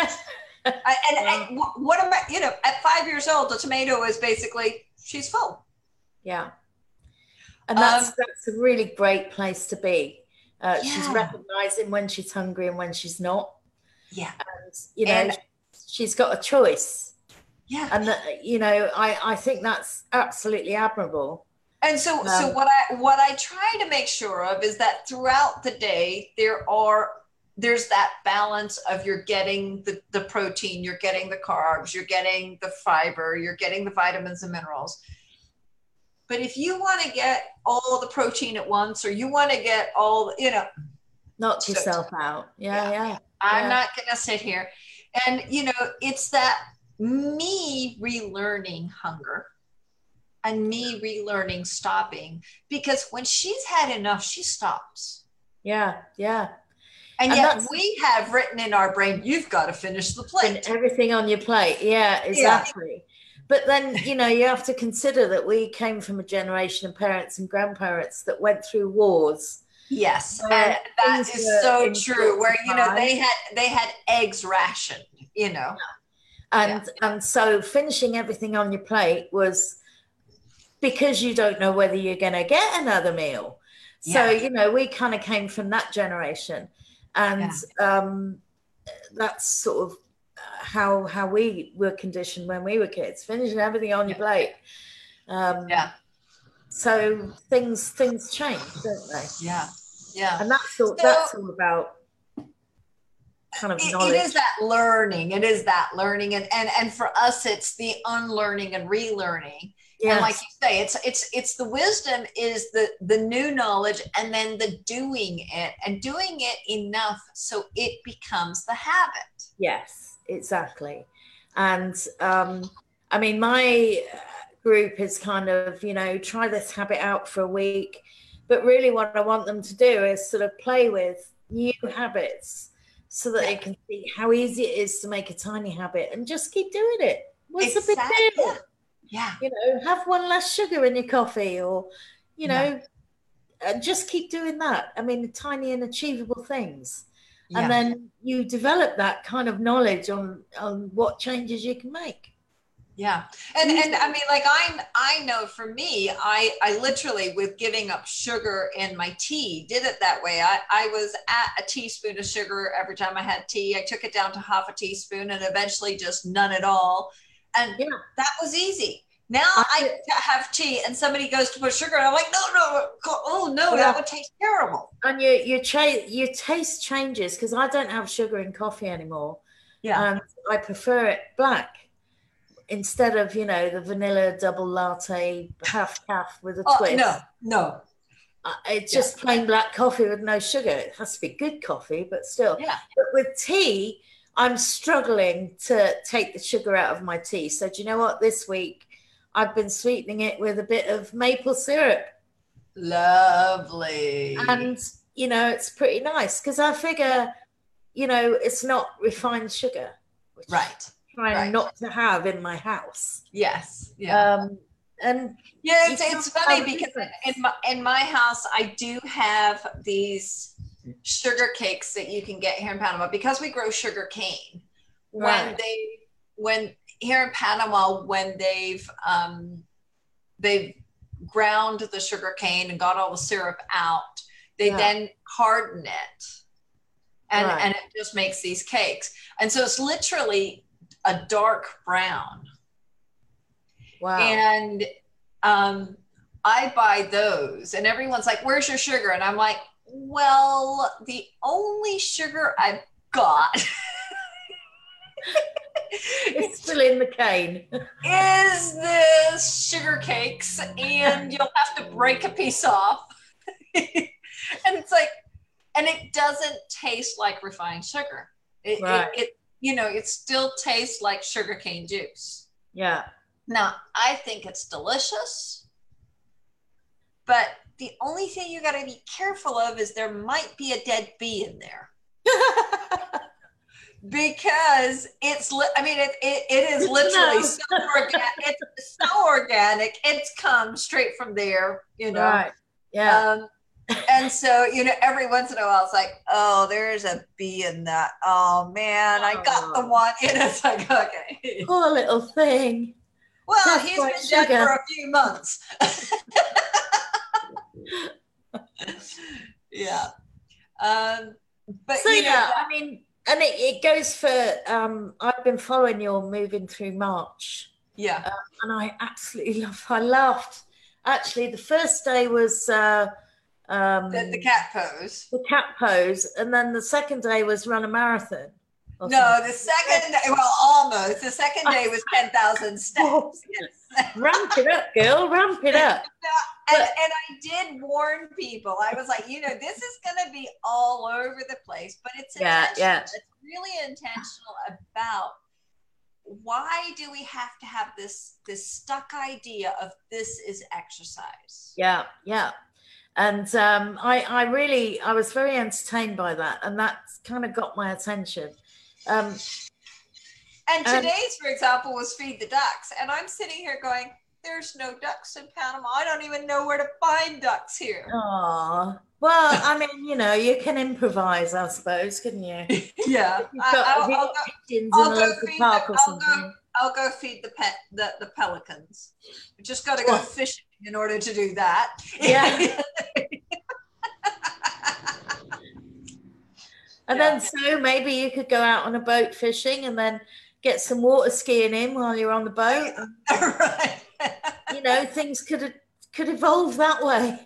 I, 0.66 0.96
and, 1.10 1.50
and 1.52 1.60
what 1.78 2.00
am 2.00 2.12
I, 2.12 2.22
you 2.32 2.40
know, 2.40 2.52
at 2.66 2.82
five 2.82 3.08
years 3.08 3.28
old, 3.28 3.52
the 3.52 3.58
tomato 3.58 4.04
is 4.04 4.18
basically, 4.18 4.84
she's 5.02 5.30
full. 5.30 5.67
Yeah. 6.28 6.50
And 7.70 7.78
that's, 7.78 8.10
um, 8.10 8.14
that's 8.18 8.50
a 8.50 8.60
really 8.60 8.94
great 8.98 9.32
place 9.32 9.68
to 9.68 9.78
be. 9.78 10.20
Uh, 10.60 10.78
yeah. 10.84 10.92
She's 10.92 11.08
recognizing 11.08 11.90
when 11.90 12.10
she's 12.10 12.34
hungry 12.34 12.68
and 12.68 12.78
when 12.78 12.92
she's 12.92 13.22
not. 13.22 13.54
Yeah. 14.12 14.32
And, 14.38 14.74
you 14.96 15.06
know, 15.06 15.14
and, 15.14 15.38
she's 15.88 16.16
got 16.16 16.38
a 16.38 16.42
choice. 16.42 17.14
Yeah. 17.68 17.88
And, 17.94 18.10
that, 18.10 18.44
you 18.44 18.60
know, 18.60 18.90
I, 18.94 19.18
I 19.24 19.36
think 19.38 19.62
that's 19.62 20.04
absolutely 20.12 20.76
admirable. 20.76 21.46
And 21.82 21.98
so, 21.98 22.20
um, 22.20 22.28
so 22.28 22.50
what 22.52 22.68
I 22.68 22.96
what 22.96 23.20
I 23.20 23.36
try 23.36 23.76
to 23.80 23.88
make 23.88 24.08
sure 24.08 24.44
of 24.44 24.64
is 24.64 24.78
that 24.80 25.08
throughout 25.08 25.64
the 25.64 25.72
day 25.72 26.32
there 26.36 26.70
are 26.70 27.12
there's 27.56 27.88
that 27.88 28.14
balance 28.26 28.80
of 28.90 29.06
you're 29.06 29.24
getting 29.24 29.84
the, 29.84 30.02
the 30.12 30.22
protein, 30.22 30.84
you're 30.84 30.98
getting 30.98 31.30
the 31.30 31.38
carbs, 31.38 31.94
you're 31.94 32.04
getting 32.04 32.58
the 32.62 32.72
fiber, 32.84 33.38
you're 33.38 33.56
getting 33.56 33.86
the 33.86 33.92
vitamins 33.92 34.44
and 34.44 34.52
minerals. 34.52 35.02
But 36.30 36.40
if 36.42 36.58
you 36.58 36.80
want 36.80 37.02
to 37.02 37.12
get 37.12 37.44
all 37.66 38.00
the 38.02 38.08
protein 38.08 38.58
at 38.58 38.68
once, 38.68 39.06
or 39.06 39.12
you 39.12 39.32
want 39.32 39.52
to 39.52 39.62
get 39.62 39.92
all, 39.96 40.34
you 40.38 40.52
know, 40.52 40.66
knock 41.40 41.62
so, 41.62 41.72
yourself 41.72 42.08
out. 42.14 42.50
Yeah, 42.58 42.92
yeah. 42.92 43.08
yeah. 43.08 43.18
I'm 43.42 43.64
yeah. 43.64 43.70
not 43.70 43.90
going 43.96 44.08
to 44.10 44.18
sit 44.18 44.42
here. 44.42 44.70
And, 45.26 45.44
you 45.50 45.64
know, 45.64 45.92
it's 46.02 46.30
that 46.30 46.60
me 47.00 47.98
relearning 48.02 48.92
hunger 48.92 49.46
and 50.44 50.68
me 50.68 51.00
relearning 51.00 51.66
stopping 51.66 52.44
because 52.70 53.08
when 53.12 53.24
she's 53.24 53.64
had 53.66 53.96
enough, 53.96 54.24
she 54.24 54.44
stops. 54.44 55.26
Yeah, 55.64 55.98
yeah. 56.18 56.50
And, 57.20 57.32
and 57.32 57.40
yet 57.40 57.64
we 57.72 58.00
have 58.04 58.32
written 58.32 58.60
in 58.60 58.74
our 58.74 58.94
brain, 58.94 59.22
you've 59.24 59.50
got 59.50 59.68
to 59.68 59.74
finish 59.74 60.14
the 60.14 60.24
plate. 60.24 60.56
And 60.56 60.76
everything 60.76 61.14
on 61.14 61.28
your 61.28 61.40
plate. 61.40 61.80
Yeah, 61.82 62.24
exactly. 62.24 63.04
Yeah. 63.08 63.14
But 63.48 63.66
then, 63.66 63.96
you 64.04 64.16
know, 64.16 64.28
you 64.28 64.46
have 64.46 64.64
to 64.66 64.74
consider 64.74 65.28
that 65.30 65.46
we 65.46 65.70
came 65.70 66.02
from 66.02 66.20
a 66.20 66.24
generation 66.24 66.90
of 66.90 66.96
parents 66.96 67.40
and 67.40 67.50
grandparents 67.50 68.24
that 68.24 68.42
went 68.42 68.66
through 68.66 68.90
wars. 68.90 69.64
Yes, 69.90 70.42
and 70.44 70.52
that 70.52 71.20
is 71.20 71.62
so 71.62 71.94
true. 71.94 72.38
Where 72.38 72.58
you 72.66 72.76
know 72.76 72.94
they 72.94 73.16
had 73.16 73.36
they 73.56 73.70
had 73.70 73.90
eggs 74.10 74.44
rationed, 74.44 75.06
you 75.34 75.54
know, 75.54 75.78
and 76.52 76.84
yeah. 76.86 77.10
and 77.10 77.24
so 77.24 77.62
finishing 77.62 78.18
everything 78.18 78.58
on 78.58 78.74
your 78.74 78.82
plate 78.82 79.30
was 79.32 79.78
because 80.82 81.24
you 81.24 81.34
don't 81.34 81.62
know 81.62 81.72
whether 81.72 81.96
you're 81.96 82.18
going 82.18 82.34
to 82.34 82.44
get 82.44 82.82
another 82.82 83.14
meal. 83.14 83.60
So 84.02 84.30
yeah. 84.30 84.44
you 84.44 84.50
know, 84.50 84.72
we 84.72 84.88
kind 84.88 85.16
of 85.16 85.22
came 85.22 85.48
from 85.48 85.70
that 85.70 85.94
generation 85.94 86.68
and 87.16 87.52
yeah. 87.80 88.00
um, 88.00 88.38
that's 89.14 89.46
sort 89.48 89.92
of 89.92 89.98
how 90.68 91.06
how 91.06 91.28
we 91.28 91.74
were 91.76 91.92
conditioned 91.92 92.48
when 92.48 92.64
we 92.64 92.80
were 92.80 92.88
kids, 92.88 93.24
finishing 93.24 93.60
everything 93.60 93.94
on 93.94 94.08
your 94.10 94.18
plate. 94.18 94.54
Um, 95.28 95.68
yeah. 95.70 95.92
So 96.70 97.32
things 97.50 97.90
things 97.90 98.32
change, 98.32 98.62
don't 98.84 99.10
they? 99.12 99.26
Yeah. 99.42 99.68
Yeah. 100.14 100.42
And 100.42 100.52
that's 100.52 100.80
all. 100.80 100.88
So, 100.88 100.96
that's 101.02 101.36
all 101.36 101.50
about 101.50 101.94
kind 103.60 103.74
of 103.74 103.80
knowledge. 103.92 104.14
It 104.14 104.26
is 104.26 104.34
that 104.34 104.56
learning. 104.62 105.32
It 105.32 105.44
is 105.44 105.64
that 105.64 105.92
learning, 105.96 106.36
and 106.36 106.48
and 106.54 106.70
and 106.80 106.94
for 106.94 107.10
us, 107.18 107.46
it's 107.46 107.76
the 107.78 107.96
unlearning 108.06 108.76
and 108.76 108.90
relearning 108.90 109.74
Yes. 110.00 110.14
And 110.14 110.22
like 110.22 110.36
you 110.36 110.68
say, 110.68 110.82
it's 110.82 110.98
it's 111.06 111.30
it's 111.34 111.56
the 111.56 111.68
wisdom 111.68 112.26
is 112.36 112.70
the 112.72 112.88
the 113.02 113.18
new 113.18 113.52
knowledge 113.52 114.02
and 114.18 114.32
then 114.32 114.58
the 114.60 114.78
doing 114.86 115.40
it 115.52 115.74
and 115.86 116.02
doing 116.02 116.38
it 116.40 116.58
enough 116.70 117.20
so 117.34 117.64
it 117.76 118.00
becomes 118.06 118.64
the 118.66 118.76
habit. 118.76 119.44
Yes, 119.58 120.17
exactly. 120.28 121.06
And 121.56 121.96
um, 122.20 122.70
I 123.12 123.20
mean, 123.20 123.40
my 123.40 124.04
group 124.64 125.00
is 125.00 125.18
kind 125.18 125.50
of 125.50 125.84
you 125.84 125.94
know 125.94 126.18
try 126.18 126.48
this 126.48 126.72
habit 126.72 127.04
out 127.04 127.28
for 127.28 127.42
a 127.42 127.48
week, 127.48 128.04
but 128.48 128.64
really 128.64 128.92
what 128.92 129.16
I 129.16 129.22
want 129.22 129.46
them 129.46 129.62
to 129.62 129.76
do 129.76 130.06
is 130.06 130.30
sort 130.30 130.44
of 130.44 130.58
play 130.60 130.90
with 130.90 131.32
new 131.50 131.74
habits 131.96 132.72
so 133.10 133.32
that 133.32 133.42
they 133.42 133.56
can 133.56 133.76
see 133.88 134.12
how 134.16 134.32
easy 134.32 134.64
it 134.64 134.78
is 134.78 135.00
to 135.00 135.08
make 135.08 135.30
a 135.30 135.34
tiny 135.34 135.72
habit 135.72 136.10
and 136.14 136.28
just 136.28 136.52
keep 136.54 136.72
doing 136.72 136.98
it. 137.00 137.34
What's 137.50 137.76
exactly. 137.76 137.96
the 137.96 138.12
big 138.18 138.36
deal? 138.36 138.58
Yeah. 139.10 139.34
You 139.42 139.50
know, 139.50 139.80
have 139.86 140.06
one 140.06 140.28
less 140.28 140.54
sugar 140.54 140.84
in 140.86 140.96
your 140.96 141.08
coffee 141.08 141.62
or, 141.62 141.88
you 142.36 142.48
know, 142.48 142.82
yeah. 143.62 143.80
just 143.80 144.10
keep 144.10 144.30
doing 144.30 144.58
that. 144.60 144.94
I 144.98 145.02
mean, 145.02 145.32
tiny 145.32 145.72
and 145.72 145.84
achievable 145.84 146.44
things. 146.44 147.06
Yeah. 147.50 147.60
And 147.60 147.72
then 147.72 148.10
you 148.22 148.44
develop 148.44 148.98
that 148.98 149.24
kind 149.24 149.48
of 149.48 149.60
knowledge 149.60 150.10
on 150.10 150.44
on 150.60 150.92
what 150.94 151.20
changes 151.20 151.64
you 151.64 151.76
can 151.76 151.92
make. 151.92 152.34
Yeah. 152.96 153.26
And 153.56 153.70
and 153.70 153.96
I 153.96 154.08
mean 154.08 154.24
like 154.28 154.44
I 154.46 154.84
I 154.96 155.24
know 155.24 155.46
for 155.46 155.74
me, 155.74 156.10
I 156.10 156.52
I 156.62 156.80
literally 156.80 157.34
with 157.36 157.58
giving 157.58 157.90
up 157.90 158.08
sugar 158.08 158.70
in 158.76 158.98
my 158.98 159.16
tea 159.20 159.66
did 159.70 159.84
it 159.84 159.98
that 160.02 160.22
way. 160.24 160.42
I, 160.42 160.60
I 160.72 160.88
was 160.88 161.16
at 161.30 161.64
a 161.64 161.68
teaspoon 161.68 162.18
of 162.20 162.26
sugar 162.26 162.74
every 162.78 162.96
time 162.96 163.16
I 163.16 163.22
had 163.22 163.48
tea. 163.48 163.76
I 163.78 163.86
took 163.88 164.04
it 164.04 164.14
down 164.14 164.32
to 164.34 164.40
half 164.40 164.68
a 164.68 164.74
teaspoon 164.74 165.30
and 165.30 165.44
eventually 165.44 165.96
just 165.96 166.26
none 166.26 166.52
at 166.52 166.64
all 166.64 167.12
and 167.58 167.76
yeah. 167.78 167.88
that 168.18 168.32
was 168.42 168.56
easy 168.56 169.04
Now 169.30 169.44
I, 169.56 170.00
have 170.10 170.52
tea 170.52 170.82
and 170.86 170.96
somebody 170.96 171.28
goes 171.28 171.50
to 171.52 171.60
put 171.60 171.74
sugar 171.74 171.98
and 171.98 172.06
I'm 172.06 172.14
like, 172.14 172.28
no, 172.32 172.40
no, 172.54 172.88
oh 173.06 173.54
no, 173.54 173.76
that 173.76 173.96
would 173.96 174.06
taste 174.06 174.32
terrible. 174.42 174.92
And 175.04 175.22
your 175.22 175.34
your 175.34 175.60
cha- 175.60 176.06
your 176.08 176.28
taste 176.28 176.82
changes 176.82 177.36
because 177.36 177.54
I 177.54 177.68
don't 177.68 177.92
have 177.92 178.10
sugar 178.10 178.40
in 178.40 178.54
coffee 178.54 178.88
anymore. 178.88 179.40
Yeah. 179.82 180.12
And 180.12 180.22
I 180.50 180.58
prefer 180.58 181.08
it 181.08 181.20
black 181.38 181.76
instead 182.70 183.18
of, 183.18 183.36
you 183.36 183.46
know, 183.46 183.70
the 183.70 183.82
vanilla 183.82 184.38
double 184.40 184.66
latte 184.66 185.50
half 185.66 186.06
caff 186.08 186.40
with 186.42 186.60
a 186.60 186.64
oh, 186.66 186.78
twist. 186.78 186.98
No, 186.98 187.18
no. 187.42 187.82
Uh, 188.46 188.54
it's 188.68 188.94
just 188.94 189.18
yeah. 189.18 189.24
plain 189.24 189.46
black 189.46 189.74
coffee 189.74 190.08
with 190.08 190.22
no 190.22 190.40
sugar. 190.40 190.70
It 190.70 190.96
has 190.98 191.16
to 191.16 191.22
be 191.22 191.30
good 191.30 191.62
coffee, 191.62 192.08
but 192.10 192.26
still. 192.26 192.56
Yeah. 192.60 192.78
But 192.96 193.06
with 193.14 193.28
tea, 193.38 194.02
I'm 194.38 194.58
struggling 194.58 195.56
to 195.66 195.96
take 196.06 196.34
the 196.34 196.40
sugar 196.40 196.76
out 196.76 196.96
of 196.96 197.04
my 197.04 197.18
tea. 197.18 197.50
So 197.50 197.68
do 197.68 197.82
you 197.82 197.86
know 197.86 197.98
what? 197.98 198.22
This 198.22 198.48
week 198.48 198.87
I've 199.38 199.54
been 199.54 199.70
sweetening 199.70 200.22
it 200.22 200.40
with 200.40 200.58
a 200.58 200.64
bit 200.64 200.88
of 200.88 201.14
maple 201.14 201.54
syrup. 201.54 202.08
Lovely. 202.76 204.36
And, 204.36 204.80
you 205.14 205.28
know, 205.28 205.50
it's 205.50 205.70
pretty 205.70 206.00
nice 206.00 206.42
because 206.42 206.58
I 206.58 206.74
figure, 206.74 207.32
you 207.94 208.08
know, 208.08 208.34
it's 208.34 208.64
not 208.64 208.88
refined 209.00 209.52
sugar. 209.52 209.92
right. 210.50 210.92
Trying 211.14 211.36
right. 211.36 211.52
not 211.52 211.76
to 211.78 211.88
have 211.88 212.26
in 212.26 212.42
my 212.42 212.56
house. 212.56 213.26
Yes. 213.32 213.94
Yeah. 214.00 214.34
Um, 214.34 214.58
and 215.04 215.36
yeah, 215.62 215.92
it's, 215.92 216.02
it's 216.02 216.30
funny 216.30 216.64
because 216.64 216.96
in 217.24 217.40
my, 217.40 217.54
in 217.70 217.84
my 217.84 218.00
house, 218.00 218.44
I 218.52 218.74
do 218.76 219.00
have 219.06 219.68
these 219.84 220.56
sugar 221.04 221.50
cakes 221.56 221.94
that 221.94 222.10
you 222.10 222.24
can 222.24 222.40
get 222.40 222.56
here 222.56 222.72
in 222.72 222.80
Panama 222.80 223.08
because 223.08 223.40
we 223.40 223.52
grow 223.52 223.70
sugar 223.70 224.08
cane. 224.12 224.64
Right. 225.14 225.46
When 225.46 225.56
they, 225.60 225.88
when 226.38 226.76
here 227.00 227.24
in 227.24 227.32
Panama 227.32 228.02
when 228.02 228.38
they've 228.38 228.90
um, 229.08 229.64
they've 230.40 230.74
ground 231.26 231.80
the 231.92 232.00
sugar 232.00 232.36
cane 232.38 232.70
and 232.70 232.80
got 232.80 232.98
all 232.98 233.12
the 233.12 233.18
syrup 233.18 233.62
out. 233.74 234.22
They 234.58 234.68
yeah. 234.68 234.78
then 234.78 235.10
harden 235.24 235.86
it, 235.86 236.26
and 237.30 237.48
right. 237.48 237.66
and 237.66 237.76
it 237.76 237.82
just 237.96 238.16
makes 238.16 238.42
these 238.42 238.64
cakes. 238.64 239.14
And 239.40 239.52
so 239.52 239.64
it's 239.64 239.80
literally 239.80 240.66
a 241.06 241.22
dark 241.30 241.66
brown. 241.86 242.44
Wow. 244.02 244.20
And 244.20 244.86
um, 245.44 245.98
I 246.44 246.72
buy 246.76 247.08
those, 247.12 247.74
and 247.74 247.86
everyone's 247.86 248.26
like, 248.26 248.44
"Where's 248.46 248.68
your 248.68 248.78
sugar?" 248.78 249.12
And 249.12 249.24
I'm 249.24 249.36
like, 249.36 249.58
"Well, 249.86 250.92
the 251.06 251.26
only 251.44 252.00
sugar 252.00 252.56
I've 252.58 252.82
got." 253.12 253.66
it's 256.28 256.62
still 256.62 256.80
in 256.80 257.00
the 257.00 257.06
cane. 257.06 257.66
Is 258.06 258.74
this 258.76 259.68
sugar 259.68 259.98
cakes? 259.98 260.60
And 260.78 261.32
you'll 261.32 261.50
have 261.54 261.76
to 261.78 261.96
break 261.96 262.24
a 262.24 262.30
piece 262.30 262.64
off. 262.66 263.08
and 263.76 263.86
it's 264.66 264.92
like, 264.92 265.10
and 265.76 265.88
it 265.88 266.14
doesn't 266.14 266.58
taste 266.70 267.20
like 267.20 267.44
refined 267.44 267.86
sugar. 267.86 268.30
It, 268.64 268.82
right. 268.82 269.10
it, 269.16 269.22
it, 269.22 269.30
you 269.62 269.76
know, 269.76 269.88
it 269.88 270.08
still 270.08 270.52
tastes 270.62 271.02
like 271.02 271.24
sugar 271.24 271.56
cane 271.56 271.88
juice. 271.88 272.48
Yeah. 272.74 273.04
Now, 273.48 273.76
I 273.96 274.16
think 274.16 274.46
it's 274.46 274.68
delicious, 274.68 275.68
but 277.26 277.48
the 277.78 277.92
only 278.02 278.28
thing 278.28 278.52
you 278.52 278.62
got 278.62 278.80
to 278.80 278.86
be 278.86 279.04
careful 279.18 279.58
of 279.58 279.80
is 279.80 279.94
there 279.94 280.14
might 280.14 280.54
be 280.58 280.74
a 280.74 280.84
dead 280.84 281.14
bee 281.20 281.46
in 281.46 281.60
there. 281.60 281.90
because 284.10 285.08
it's 285.22 285.52
li- 285.52 285.66
i 285.76 285.82
mean 285.82 285.98
it, 286.00 286.12
it, 286.22 286.44
it 286.50 286.70
is 286.70 286.88
literally 286.88 287.42
so 287.42 287.62
organic 287.96 288.56
it's 288.78 288.98
so 289.02 289.26
organic. 289.26 289.98
It's 290.04 290.32
come 290.38 290.78
straight 290.78 291.12
from 291.18 291.34
there 291.34 291.82
you 291.98 292.12
know? 292.12 292.22
Right. 292.22 292.52
yeah. 292.94 293.32
Um, 293.32 293.48
and 294.10 294.32
so 294.32 294.66
you 294.66 294.84
know 294.84 294.92
every 295.02 295.28
once 295.28 295.52
in 295.52 295.58
a 295.58 295.62
while 295.62 295.84
it's 295.84 295.94
like 295.94 296.22
oh 296.32 296.68
there's 296.70 297.06
a 297.06 297.24
bee 297.38 297.66
in 297.66 297.84
that. 297.86 298.12
Oh 298.26 298.72
man 298.74 299.22
oh. 299.22 299.26
i 299.26 299.34
got 299.36 299.74
the 299.74 299.82
oh. 299.82 299.88
one. 299.88 300.12
And 300.22 300.38
it's 300.38 300.64
like 300.64 300.90
okay. 300.92 301.64
Poor 301.66 301.92
little 301.92 302.22
thing. 302.22 302.96
Well 303.48 303.60
Just 303.64 303.88
he's 303.88 303.98
been 303.98 304.12
sugar. 304.24 304.48
dead 304.48 304.68
for 304.68 304.74
a 304.74 304.86
few 304.88 305.10
months. 305.10 305.60
Yeah. 309.72 310.08
Um 310.84 311.36
but 311.86 311.98
so 311.98 312.10
you 312.10 312.24
know, 312.24 312.30
yeah. 312.30 312.52
I 312.56 312.68
mean 312.68 313.04
and 313.28 313.42
it, 313.42 313.56
it 313.60 313.84
goes 313.84 314.16
for 314.16 314.54
um, 314.68 315.14
i've 315.20 315.44
been 315.44 315.58
following 315.58 316.02
your 316.02 316.30
moving 316.30 316.68
through 316.68 316.94
march. 316.94 317.72
Yeah. 317.96 318.24
Uh, 318.26 318.32
and 318.64 318.72
i 318.74 318.96
absolutely 319.00 319.62
love 319.66 319.86
i 319.90 320.00
laughed. 320.00 320.64
Actually 321.06 321.52
the 321.52 321.58
first 321.58 322.04
day 322.04 322.28
was 322.28 322.68
uh, 322.70 323.08
um, 323.70 324.12
the, 324.12 324.30
the, 324.32 324.42
cat 324.42 324.70
pose. 324.74 325.28
the 325.32 325.44
cat 325.48 325.66
pose. 325.78 326.26
And 326.38 326.54
then 326.54 326.74
the 326.74 326.82
second 326.82 327.24
day 327.24 327.44
was 327.44 327.68
run 327.68 327.84
a 327.84 327.88
marathon 327.88 328.52
no 329.02 329.40
the 329.46 329.54
second 329.54 330.12
day 330.12 330.20
well 330.30 330.54
almost 330.62 331.22
the 331.22 331.32
second 331.32 331.72
day 331.72 331.88
was 331.88 332.04
10,000 332.14 332.78
steps 332.80 333.42
ramp 334.16 334.58
it 334.58 334.68
up 334.68 334.94
girl 334.94 335.30
ramp 335.30 335.64
it 335.64 335.76
up 335.76 336.04
and, 336.70 336.82
and 336.82 336.90
I 336.90 337.38
did 337.42 337.82
warn 337.82 338.28
people. 338.38 338.76
I 338.82 338.94
was 338.96 339.08
like, 339.08 339.24
you 339.28 339.42
know, 339.42 339.54
this 339.60 339.78
is 339.78 340.00
going 340.04 340.26
to 340.26 340.32
be 340.32 340.50
all 340.64 341.08
over 341.08 341.42
the 341.48 341.58
place, 341.66 341.98
but 342.04 342.12
it's 342.18 342.40
yeah, 342.40 342.68
yeah. 342.78 343.02
It's 343.02 343.18
really 343.44 343.88
intentional 343.88 344.56
about 344.92 345.32
why 346.24 346.92
do 346.98 347.10
we 347.12 347.24
have 347.24 347.58
to 347.60 347.66
have 347.66 347.88
this 347.98 348.36
this 348.46 348.68
stuck 348.68 349.12
idea 349.14 349.74
of 349.82 349.92
this 350.12 350.40
is 350.46 350.64
exercise? 350.76 351.74
Yeah, 351.78 352.04
yeah. 352.26 352.52
And 353.16 353.54
um, 353.56 353.98
I, 354.00 354.22
I 354.22 354.44
really, 354.44 355.02
I 355.02 355.14
was 355.14 355.34
very 355.34 355.56
entertained 355.56 356.18
by 356.18 356.36
that, 356.36 356.60
and 356.62 356.78
that 356.78 356.98
kind 357.24 357.46
of 357.46 357.54
got 357.54 357.76
my 357.76 357.92
attention. 357.92 358.52
Um, 359.08 359.36
and 360.70 360.86
today's, 360.86 361.38
for 361.42 361.50
example, 361.50 361.94
was 361.94 362.14
feed 362.14 362.40
the 362.40 362.48
ducks, 362.48 362.92
and 363.00 363.10
I'm 363.10 363.28
sitting 363.28 363.58
here 363.58 363.80
going, 363.82 364.12
there's 364.44 364.76
no 364.76 364.96
ducks 365.02 365.36
in 365.36 365.48
Panama. 365.56 365.88
I 365.96 366.04
don't 366.04 366.24
even 366.24 366.46
know 366.46 366.66
where 366.66 366.78
to 366.78 366.88
find 367.02 367.42
ducks 367.42 367.78
here. 367.78 368.06
Oh, 368.14 368.98
well, 369.20 369.62
I 369.64 369.78
mean, 369.78 370.06
you 370.06 370.16
know, 370.16 370.34
you 370.34 370.58
can 370.62 370.78
improvise, 370.78 371.54
I 371.54 371.68
suppose, 371.70 372.20
couldn't 372.20 372.44
you? 372.44 372.66
yeah. 373.08 373.42
I, 373.62 374.00
will 374.00 374.08
go, 374.08 374.32
I'll 374.94 375.16
go 375.16 375.34
feed 375.42 375.60
the, 375.60 375.96
I'll 376.08 376.20
go, 376.20 376.52
I'll 376.76 376.94
go 376.94 377.10
feed 377.10 377.44
the 377.44 377.50
pet 377.50 377.76
the, 377.92 378.14
the 378.20 378.28
pelicans. 378.38 379.14
We 379.58 379.64
just 379.64 379.86
got 379.86 379.98
to 379.98 380.06
go 380.06 380.18
fishing 380.18 380.66
in 380.86 380.96
order 380.96 381.18
to 381.18 381.34
do 381.34 381.56
that. 381.56 381.98
Yeah. 382.22 382.82
and 387.08 387.18
yeah. 387.18 387.30
then 387.30 387.42
so 387.42 387.80
maybe 387.80 388.12
you 388.14 388.32
could 388.32 388.50
go 388.50 388.62
out 388.62 388.86
on 388.86 388.96
a 388.96 389.00
boat 389.00 389.34
fishing 389.34 389.86
and 389.86 389.98
then 389.98 390.22
get 390.62 390.82
some 390.82 391.02
water 391.02 391.30
skiing 391.30 391.74
in 391.74 391.94
while 391.94 392.18
you're 392.18 392.32
on 392.32 392.44
the 392.44 392.50
boat. 392.50 392.94
right 393.32 394.02
you 394.74 394.82
know, 394.82 395.06
things 395.06 395.42
could 395.42 395.74
could 396.14 396.30
evolve 396.30 396.78
that 396.78 397.04
way. 397.04 397.40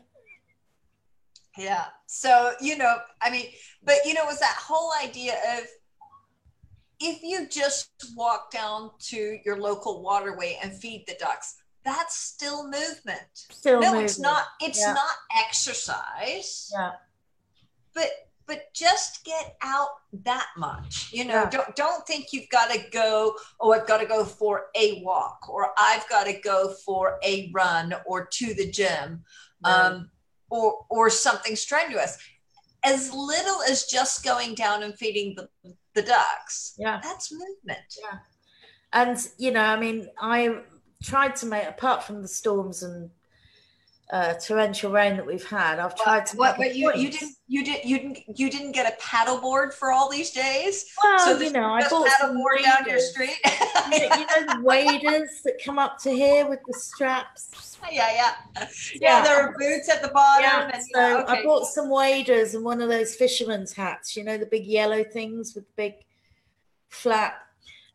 Yeah. 1.57 1.85
So, 2.07 2.53
you 2.61 2.77
know, 2.77 2.97
I 3.21 3.29
mean, 3.29 3.47
but 3.83 3.97
you 4.05 4.13
know, 4.13 4.23
it 4.23 4.27
was 4.27 4.39
that 4.39 4.57
whole 4.57 4.91
idea 5.03 5.33
of 5.57 5.65
if 6.99 7.21
you 7.23 7.47
just 7.47 7.89
walk 8.15 8.51
down 8.51 8.91
to 8.99 9.39
your 9.43 9.59
local 9.59 10.01
waterway 10.03 10.59
and 10.63 10.73
feed 10.73 11.05
the 11.07 11.15
ducks, 11.19 11.55
that's 11.83 12.15
still 12.15 12.63
movement. 12.65 13.21
Still 13.33 13.79
no, 13.81 13.87
movement. 13.87 14.05
it's 14.05 14.19
not. 14.19 14.43
It's 14.61 14.79
yeah. 14.79 14.93
not 14.93 15.45
exercise. 15.45 16.71
Yeah. 16.73 16.91
But 17.93 18.09
but 18.47 18.73
just 18.73 19.23
get 19.23 19.55
out 19.61 19.89
that 20.11 20.47
much 20.57 21.09
you 21.13 21.23
know 21.23 21.43
yeah. 21.43 21.49
don't 21.49 21.75
don't 21.75 22.05
think 22.05 22.33
you've 22.33 22.49
got 22.49 22.69
to 22.69 22.79
go 22.91 23.33
oh 23.59 23.71
i've 23.71 23.87
got 23.87 23.99
to 23.99 24.05
go 24.05 24.25
for 24.25 24.65
a 24.75 25.01
walk 25.03 25.47
or 25.49 25.71
i've 25.77 26.07
got 26.09 26.25
to 26.25 26.39
go 26.41 26.73
for 26.85 27.17
a 27.23 27.49
run 27.53 27.93
or 28.05 28.25
to 28.25 28.53
the 28.53 28.69
gym 28.69 29.23
right. 29.63 29.71
um, 29.73 30.09
or 30.51 30.85
or 30.89 31.09
something 31.09 31.55
strenuous. 31.55 32.17
As 32.83 33.11
little 33.13 33.61
as 33.63 33.85
just 33.85 34.23
going 34.23 34.55
down 34.55 34.83
and 34.83 34.95
feeding 34.97 35.35
the, 35.35 35.47
the 35.93 36.01
ducks. 36.01 36.73
Yeah. 36.77 36.99
That's 37.01 37.31
movement. 37.31 37.95
Yeah. 38.01 38.19
And 38.93 39.17
you 39.37 39.51
know 39.51 39.63
i 39.63 39.79
mean 39.79 40.09
i 40.19 40.57
tried 41.01 41.35
to 41.37 41.45
make 41.45 41.65
apart 41.65 42.03
from 42.03 42.21
the 42.21 42.27
storms 42.27 42.83
and 42.83 43.09
uh, 44.11 44.33
torrential 44.33 44.91
rain 44.91 45.15
that 45.15 45.25
we've 45.25 45.47
had. 45.47 45.79
I've 45.79 45.95
tried 45.95 46.25
to. 46.27 46.37
What? 46.37 46.57
But 46.57 46.75
you, 46.75 46.93
you 46.95 47.09
didn't 47.09 47.35
you 47.47 47.63
did 47.63 47.85
you 47.85 47.97
didn't 47.97 48.39
you 48.39 48.49
didn't 48.49 48.73
get 48.73 48.91
a 48.91 49.01
paddleboard 49.01 49.73
for 49.73 49.91
all 49.91 50.09
these 50.09 50.31
days. 50.31 50.85
Well, 51.01 51.19
so 51.19 51.39
you 51.39 51.51
know, 51.51 51.71
I 51.71 51.87
bought 51.87 52.07
waders. 52.21 52.65
down 52.65 52.85
your 52.87 52.99
street. 52.99 53.37
you, 53.91 54.09
know, 54.09 54.15
you 54.15 54.45
know 54.45 54.61
waders 54.63 55.41
that 55.45 55.61
come 55.63 55.79
up 55.79 55.97
to 55.99 56.11
here 56.11 56.47
with 56.47 56.59
the 56.67 56.73
straps. 56.73 57.77
Yeah, 57.89 58.13
yeah, 58.13 58.33
yeah. 58.55 58.67
yeah 58.99 59.23
there 59.23 59.41
are 59.41 59.55
boots 59.57 59.89
at 59.89 60.01
the 60.01 60.09
bottom. 60.09 60.43
Yeah, 60.43 60.71
and, 60.73 60.83
so 60.83 60.99
yeah, 60.99 61.23
okay. 61.23 61.39
I 61.39 61.43
bought 61.43 61.67
some 61.67 61.89
waders 61.89 62.53
and 62.53 62.65
one 62.65 62.81
of 62.81 62.89
those 62.89 63.15
fisherman's 63.15 63.71
hats. 63.71 64.17
You 64.17 64.25
know 64.25 64.37
the 64.37 64.45
big 64.45 64.65
yellow 64.65 65.05
things 65.05 65.55
with 65.55 65.65
the 65.67 65.73
big 65.77 65.93
flap. 66.89 67.35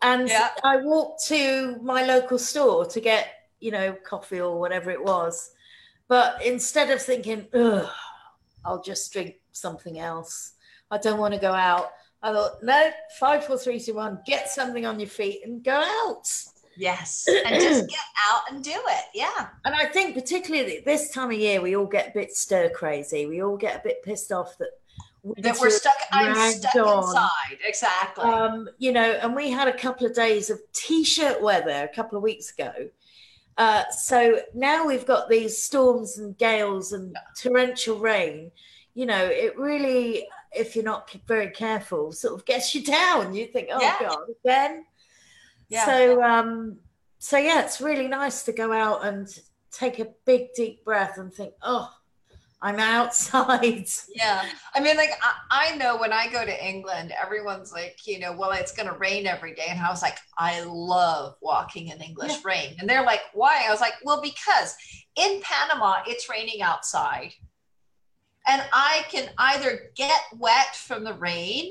And 0.02 0.28
yeah. 0.28 0.50
I 0.62 0.76
walked 0.76 1.26
to 1.28 1.78
my 1.82 2.04
local 2.04 2.38
store 2.38 2.84
to 2.86 3.00
get 3.00 3.28
you 3.60 3.70
know, 3.70 3.92
coffee 4.04 4.40
or 4.40 4.58
whatever 4.58 4.90
it 4.90 5.02
was. 5.02 5.50
But 6.08 6.44
instead 6.44 6.90
of 6.90 7.02
thinking, 7.02 7.46
Ugh, 7.54 7.88
I'll 8.64 8.82
just 8.82 9.12
drink 9.12 9.36
something 9.52 9.98
else. 9.98 10.52
I 10.90 10.98
don't 10.98 11.18
want 11.18 11.34
to 11.34 11.40
go 11.40 11.52
out. 11.52 11.90
I 12.22 12.32
thought, 12.32 12.62
no, 12.62 12.90
five, 13.18 13.44
four, 13.44 13.58
three, 13.58 13.80
two, 13.80 13.94
one, 13.94 14.20
get 14.26 14.48
something 14.48 14.86
on 14.86 14.98
your 14.98 15.08
feet 15.08 15.40
and 15.44 15.62
go 15.62 15.74
out. 15.74 16.28
Yes. 16.76 17.26
And 17.28 17.60
just 17.60 17.88
get 17.88 17.98
out 18.30 18.42
and 18.50 18.62
do 18.62 18.70
it. 18.74 19.04
Yeah. 19.14 19.48
And 19.64 19.74
I 19.74 19.86
think 19.86 20.14
particularly 20.14 20.82
this 20.84 21.10
time 21.10 21.30
of 21.30 21.36
year, 21.36 21.60
we 21.60 21.76
all 21.76 21.86
get 21.86 22.08
a 22.08 22.12
bit 22.12 22.32
stir 22.32 22.68
crazy. 22.70 23.26
We 23.26 23.42
all 23.42 23.56
get 23.56 23.80
a 23.80 23.82
bit 23.82 24.02
pissed 24.02 24.32
off 24.32 24.56
that 24.58 24.70
that 25.38 25.58
we're 25.60 25.70
stuck 25.70 25.96
I'm 26.12 26.52
stuck 26.52 26.76
on. 26.76 27.04
inside. 27.04 27.58
Exactly. 27.66 28.24
Um, 28.24 28.68
you 28.78 28.92
know, 28.92 29.18
and 29.22 29.34
we 29.34 29.50
had 29.50 29.66
a 29.66 29.76
couple 29.76 30.06
of 30.06 30.14
days 30.14 30.50
of 30.50 30.60
t-shirt 30.72 31.42
weather 31.42 31.88
a 31.90 31.94
couple 31.94 32.16
of 32.16 32.22
weeks 32.22 32.52
ago. 32.52 32.72
Uh, 33.56 33.84
so 33.90 34.40
now 34.54 34.86
we've 34.86 35.06
got 35.06 35.28
these 35.28 35.62
storms 35.62 36.18
and 36.18 36.36
gales 36.36 36.92
and 36.92 37.16
torrential 37.40 37.98
rain. 37.98 38.50
You 38.94 39.06
know, 39.06 39.24
it 39.24 39.58
really, 39.58 40.26
if 40.52 40.74
you're 40.76 40.84
not 40.84 41.10
very 41.26 41.50
careful, 41.50 42.12
sort 42.12 42.34
of 42.34 42.44
gets 42.44 42.74
you 42.74 42.82
down. 42.84 43.34
You 43.34 43.46
think, 43.46 43.68
oh 43.72 43.80
yeah. 43.80 43.96
God, 44.00 44.18
again. 44.44 44.84
Yeah. 45.68 45.86
So 45.86 46.22
um, 46.22 46.78
so 47.18 47.38
yeah, 47.38 47.64
it's 47.64 47.80
really 47.80 48.08
nice 48.08 48.42
to 48.44 48.52
go 48.52 48.72
out 48.72 49.04
and 49.04 49.26
take 49.72 49.98
a 49.98 50.08
big 50.24 50.52
deep 50.54 50.84
breath 50.84 51.18
and 51.18 51.32
think, 51.32 51.54
oh, 51.62 51.90
I'm 52.66 52.80
outside. 52.80 53.86
Yeah. 54.08 54.44
I 54.74 54.80
mean, 54.80 54.96
like, 54.96 55.10
I, 55.22 55.72
I, 55.72 55.76
know 55.76 55.98
when 55.98 56.12
I 56.12 56.26
go 56.32 56.44
to 56.44 56.66
England, 56.66 57.12
everyone's 57.12 57.70
like, 57.70 57.98
you 58.06 58.18
know, 58.18 58.32
well, 58.32 58.50
it's 58.52 58.72
going 58.72 58.88
to 58.88 58.98
rain 58.98 59.26
every 59.26 59.54
day. 59.54 59.66
And 59.68 59.78
I 59.78 59.90
was 59.90 60.02
like, 60.02 60.16
I 60.38 60.62
love 60.62 61.36
walking 61.42 61.88
in 61.88 62.00
English 62.00 62.32
yeah. 62.32 62.40
rain. 62.44 62.76
And 62.80 62.88
they're 62.88 63.04
like, 63.04 63.20
why? 63.34 63.64
I 63.66 63.70
was 63.70 63.80
like, 63.80 63.92
well, 64.02 64.22
because 64.22 64.74
in 65.16 65.42
Panama, 65.42 65.96
it's 66.06 66.30
raining 66.30 66.62
outside. 66.62 67.32
And 68.48 68.62
I 68.72 69.04
can 69.10 69.28
either 69.38 69.90
get 69.94 70.20
wet 70.34 70.74
from 70.74 71.04
the 71.04 71.14
rain 71.14 71.70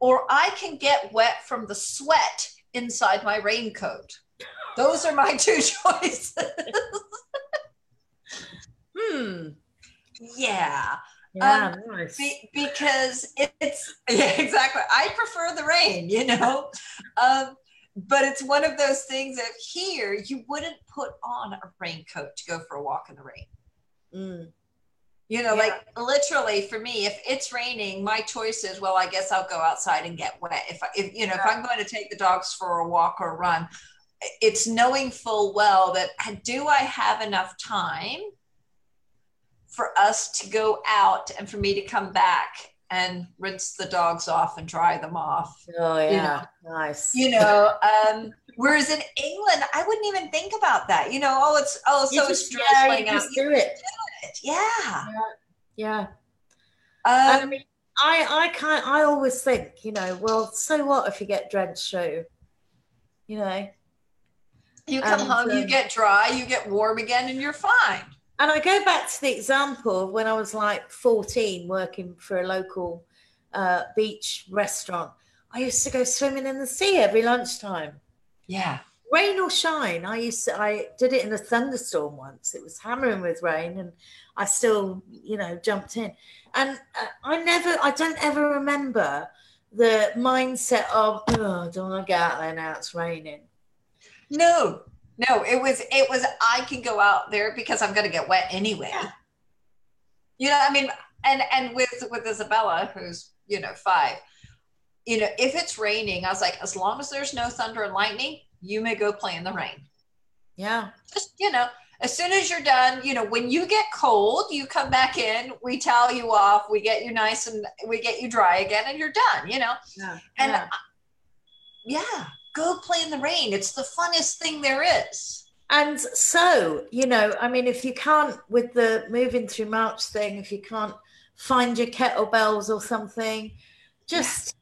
or 0.00 0.26
I 0.28 0.50
can 0.56 0.76
get 0.76 1.12
wet 1.12 1.46
from 1.46 1.66
the 1.66 1.74
sweat 1.74 2.50
inside 2.74 3.24
my 3.24 3.38
raincoat. 3.38 4.18
Those 4.76 5.06
are 5.06 5.14
my 5.14 5.36
two 5.38 5.60
choices. 5.60 6.34
hmm. 8.96 9.48
Yeah. 10.20 10.96
Yeah, 11.34 11.74
um, 11.74 11.96
nice. 11.96 12.16
Be, 12.16 12.48
because 12.54 13.32
it's 13.36 13.94
yeah, 14.10 14.40
exactly. 14.40 14.82
I 14.88 15.08
prefer 15.16 15.54
the 15.56 15.64
rain, 15.64 16.08
you 16.08 16.24
know. 16.24 16.70
um, 17.22 17.56
but 17.96 18.24
it's 18.24 18.42
one 18.42 18.64
of 18.64 18.76
those 18.78 19.02
things 19.02 19.36
that 19.36 19.50
here 19.72 20.14
you 20.14 20.44
wouldn't 20.48 20.76
put 20.92 21.10
on 21.24 21.54
a 21.54 21.60
raincoat 21.80 22.36
to 22.36 22.44
go 22.46 22.60
for 22.68 22.76
a 22.76 22.82
walk 22.82 23.06
in 23.08 23.16
the 23.16 23.22
rain. 23.22 23.46
Mm. 24.14 24.52
You 25.28 25.42
know, 25.42 25.54
yeah. 25.54 25.62
like 25.62 25.88
literally 25.96 26.62
for 26.62 26.78
me, 26.78 27.06
if 27.06 27.18
it's 27.26 27.52
raining, 27.52 28.04
my 28.04 28.20
choice 28.20 28.62
is, 28.62 28.80
well, 28.80 28.96
I 28.96 29.08
guess 29.08 29.32
I'll 29.32 29.48
go 29.48 29.58
outside 29.58 30.06
and 30.06 30.16
get 30.16 30.38
wet. 30.40 30.62
If, 30.68 30.80
if 30.94 31.14
you 31.14 31.26
know, 31.26 31.34
yeah. 31.34 31.48
if 31.48 31.56
I'm 31.56 31.64
going 31.64 31.78
to 31.78 31.84
take 31.84 32.10
the 32.10 32.16
dogs 32.16 32.54
for 32.54 32.78
a 32.78 32.88
walk 32.88 33.16
or 33.20 33.34
a 33.34 33.36
run, 33.36 33.68
it's 34.40 34.66
knowing 34.66 35.10
full 35.10 35.54
well 35.54 35.92
that 35.94 36.10
do 36.44 36.66
I 36.66 36.76
have 36.76 37.20
enough 37.22 37.56
time 37.58 38.20
for 39.74 39.90
us 39.98 40.30
to 40.30 40.48
go 40.48 40.80
out 40.86 41.30
and 41.38 41.48
for 41.48 41.56
me 41.56 41.74
to 41.74 41.82
come 41.82 42.12
back 42.12 42.74
and 42.90 43.26
rinse 43.38 43.74
the 43.74 43.86
dogs 43.86 44.28
off 44.28 44.56
and 44.56 44.68
dry 44.68 44.98
them 44.98 45.16
off. 45.16 45.64
Oh 45.78 45.98
yeah, 45.98 46.10
you 46.10 46.16
know, 46.16 46.76
nice. 46.76 47.14
You 47.14 47.30
know, 47.30 47.72
um, 47.82 48.32
whereas 48.56 48.88
in 48.88 49.00
England, 49.22 49.62
I 49.74 49.84
wouldn't 49.86 50.06
even 50.06 50.30
think 50.30 50.52
about 50.56 50.86
that. 50.88 51.12
You 51.12 51.18
know, 51.18 51.40
oh, 51.42 51.56
it's 51.56 51.80
oh, 51.88 52.06
so 52.10 52.28
it's 52.28 52.48
drizzling 52.48 53.06
yeah, 53.06 53.16
out. 53.16 53.22
Do 53.34 53.50
it. 53.50 53.80
Yeah. 54.42 54.70
Yeah. 54.86 55.06
yeah. 55.76 56.00
Um, 57.06 57.42
I 57.42 57.46
mean, 57.46 57.64
I 57.98 58.26
I 58.30 58.48
can't. 58.48 58.86
I 58.86 59.02
always 59.02 59.42
think, 59.42 59.84
you 59.84 59.90
know, 59.90 60.16
well, 60.20 60.52
so 60.52 60.84
what 60.84 61.08
if 61.08 61.20
you 61.20 61.26
get 61.26 61.50
drenched 61.50 61.90
too? 61.90 62.24
You 63.26 63.38
know. 63.38 63.68
You 64.86 65.00
come 65.00 65.20
and, 65.20 65.30
home, 65.30 65.50
um, 65.50 65.58
you 65.58 65.66
get 65.66 65.90
dry, 65.90 66.28
you 66.28 66.44
get 66.44 66.68
warm 66.68 66.98
again, 66.98 67.30
and 67.30 67.40
you're 67.40 67.54
fine. 67.54 68.04
And 68.38 68.50
I 68.50 68.58
go 68.58 68.84
back 68.84 69.08
to 69.08 69.20
the 69.20 69.36
example 69.36 70.00
of 70.00 70.10
when 70.10 70.26
I 70.26 70.32
was 70.32 70.54
like 70.54 70.90
14 70.90 71.68
working 71.68 72.14
for 72.18 72.40
a 72.40 72.46
local 72.46 73.04
uh, 73.52 73.82
beach 73.96 74.46
restaurant. 74.50 75.12
I 75.52 75.60
used 75.60 75.84
to 75.84 75.92
go 75.92 76.02
swimming 76.04 76.46
in 76.46 76.58
the 76.58 76.66
sea 76.66 76.96
every 76.96 77.22
lunchtime. 77.22 78.00
Yeah 78.46 78.80
rain 79.14 79.38
or 79.40 79.48
shine. 79.48 80.04
I 80.04 80.16
used 80.16 80.44
to, 80.46 80.60
I 80.60 80.88
did 80.98 81.12
it 81.12 81.24
in 81.24 81.32
a 81.32 81.38
thunderstorm 81.38 82.16
once. 82.16 82.54
It 82.54 82.62
was 82.62 82.78
hammering 82.78 83.20
with 83.20 83.42
rain, 83.42 83.78
and 83.78 83.92
I 84.36 84.44
still, 84.44 85.04
you 85.08 85.36
know, 85.36 85.56
jumped 85.62 85.96
in. 85.96 86.12
And 86.54 86.70
uh, 87.00 87.06
I 87.22 87.42
never, 87.42 87.76
I 87.82 87.92
don't 87.92 88.22
ever 88.22 88.48
remember 88.50 89.28
the 89.72 90.10
mindset 90.16 90.90
of, 90.92 91.22
oh, 91.28 91.70
don't 91.70 91.90
want 91.90 92.06
to 92.06 92.10
get 92.10 92.20
out 92.20 92.40
there 92.40 92.54
now. 92.54 92.72
It's 92.72 92.94
raining. 92.94 93.42
No, 94.30 94.82
no, 95.16 95.44
it 95.44 95.60
was, 95.60 95.80
it 95.92 96.08
was. 96.10 96.24
I 96.42 96.62
can 96.62 96.82
go 96.82 96.98
out 96.98 97.30
there 97.30 97.54
because 97.54 97.82
I'm 97.82 97.94
going 97.94 98.06
to 98.06 98.12
get 98.12 98.28
wet 98.28 98.48
anyway. 98.50 98.90
Yeah. 98.92 99.10
You 100.38 100.48
know, 100.48 100.60
I 100.60 100.72
mean, 100.72 100.90
and 101.24 101.42
and 101.52 101.74
with 101.74 102.04
with 102.10 102.26
Isabella, 102.26 102.90
who's 102.94 103.30
you 103.46 103.60
know 103.60 103.72
five. 103.74 104.16
You 105.06 105.20
know, 105.20 105.28
if 105.38 105.54
it's 105.54 105.78
raining, 105.78 106.24
I 106.24 106.30
was 106.30 106.40
like, 106.40 106.58
as 106.62 106.74
long 106.74 106.98
as 106.98 107.10
there's 107.10 107.34
no 107.34 107.48
thunder 107.48 107.82
and 107.82 107.92
lightning, 107.92 108.40
you 108.60 108.80
may 108.80 108.94
go 108.94 109.12
play 109.12 109.36
in 109.36 109.44
the 109.44 109.52
rain. 109.52 109.86
Yeah. 110.56 110.88
Just, 111.12 111.34
you 111.38 111.52
know, 111.52 111.66
as 112.00 112.16
soon 112.16 112.32
as 112.32 112.48
you're 112.48 112.62
done, 112.62 113.00
you 113.04 113.12
know, 113.12 113.24
when 113.24 113.50
you 113.50 113.66
get 113.66 113.84
cold, 113.94 114.46
you 114.50 114.64
come 114.64 114.88
back 114.88 115.18
in, 115.18 115.52
we 115.62 115.78
towel 115.78 116.10
you 116.10 116.32
off, 116.32 116.66
we 116.70 116.80
get 116.80 117.04
you 117.04 117.12
nice 117.12 117.46
and 117.46 117.66
we 117.86 118.00
get 118.00 118.22
you 118.22 118.30
dry 118.30 118.60
again, 118.60 118.84
and 118.86 118.98
you're 118.98 119.12
done, 119.12 119.50
you 119.50 119.58
know? 119.58 119.74
Yeah. 119.94 120.18
And 120.38 120.52
yeah, 120.52 120.68
yeah 121.84 122.24
go 122.54 122.78
play 122.82 123.02
in 123.02 123.10
the 123.10 123.18
rain. 123.18 123.52
It's 123.52 123.72
the 123.72 123.82
funnest 123.82 124.38
thing 124.38 124.60
there 124.60 124.82
is. 125.10 125.44
And 125.70 125.98
so, 126.00 126.86
you 126.90 127.06
know, 127.06 127.34
I 127.40 127.48
mean, 127.48 127.66
if 127.66 127.84
you 127.84 127.94
can't, 127.94 128.38
with 128.48 128.72
the 128.74 129.06
moving 129.10 129.48
through 129.48 129.66
March 129.66 130.04
thing, 130.04 130.36
if 130.36 130.52
you 130.52 130.60
can't 130.60 130.94
find 131.36 131.76
your 131.76 131.88
kettlebells 131.88 132.68
or 132.68 132.80
something, 132.80 133.50
just 134.06 134.54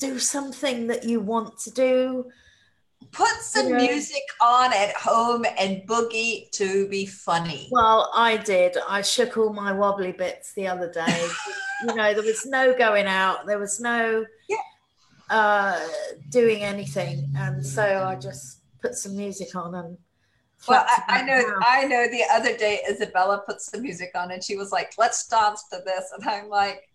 yeah. 0.00 0.08
do 0.08 0.18
something 0.18 0.86
that 0.88 1.04
you 1.04 1.20
want 1.20 1.58
to 1.60 1.70
do 1.70 2.26
put 3.12 3.28
some 3.40 3.74
music 3.74 4.22
on 4.40 4.72
at 4.72 4.94
home 4.94 5.44
and 5.58 5.82
boogie 5.86 6.50
to 6.52 6.88
be 6.88 7.06
funny. 7.06 7.68
Well, 7.70 8.10
I 8.14 8.36
did. 8.36 8.76
I 8.88 9.02
shook 9.02 9.36
all 9.36 9.52
my 9.52 9.72
wobbly 9.72 10.12
bits 10.12 10.52
the 10.54 10.66
other 10.66 10.90
day. 10.90 11.28
you 11.86 11.94
know, 11.94 12.12
there 12.14 12.22
was 12.22 12.44
no 12.46 12.76
going 12.76 13.06
out. 13.06 13.46
There 13.46 13.58
was 13.58 13.80
no 13.80 14.24
yeah. 14.48 14.56
Uh, 15.30 15.78
doing 16.30 16.62
anything, 16.62 17.30
and 17.36 17.64
so 17.64 18.04
I 18.04 18.16
just 18.16 18.62
put 18.80 18.94
some 18.94 19.16
music 19.16 19.54
on 19.54 19.74
and. 19.74 19.98
Well, 20.66 20.84
I, 20.88 21.20
I 21.20 21.22
know. 21.22 21.42
I 21.60 21.84
know. 21.84 22.08
The 22.08 22.24
other 22.32 22.56
day, 22.56 22.80
Isabella 22.90 23.42
put 23.46 23.60
some 23.60 23.82
music 23.82 24.10
on, 24.16 24.32
and 24.32 24.42
she 24.42 24.56
was 24.56 24.72
like, 24.72 24.92
"Let's 24.98 25.26
dance 25.28 25.64
to 25.70 25.80
this," 25.84 26.12
and 26.16 26.28
I'm 26.28 26.48
like, 26.48 26.88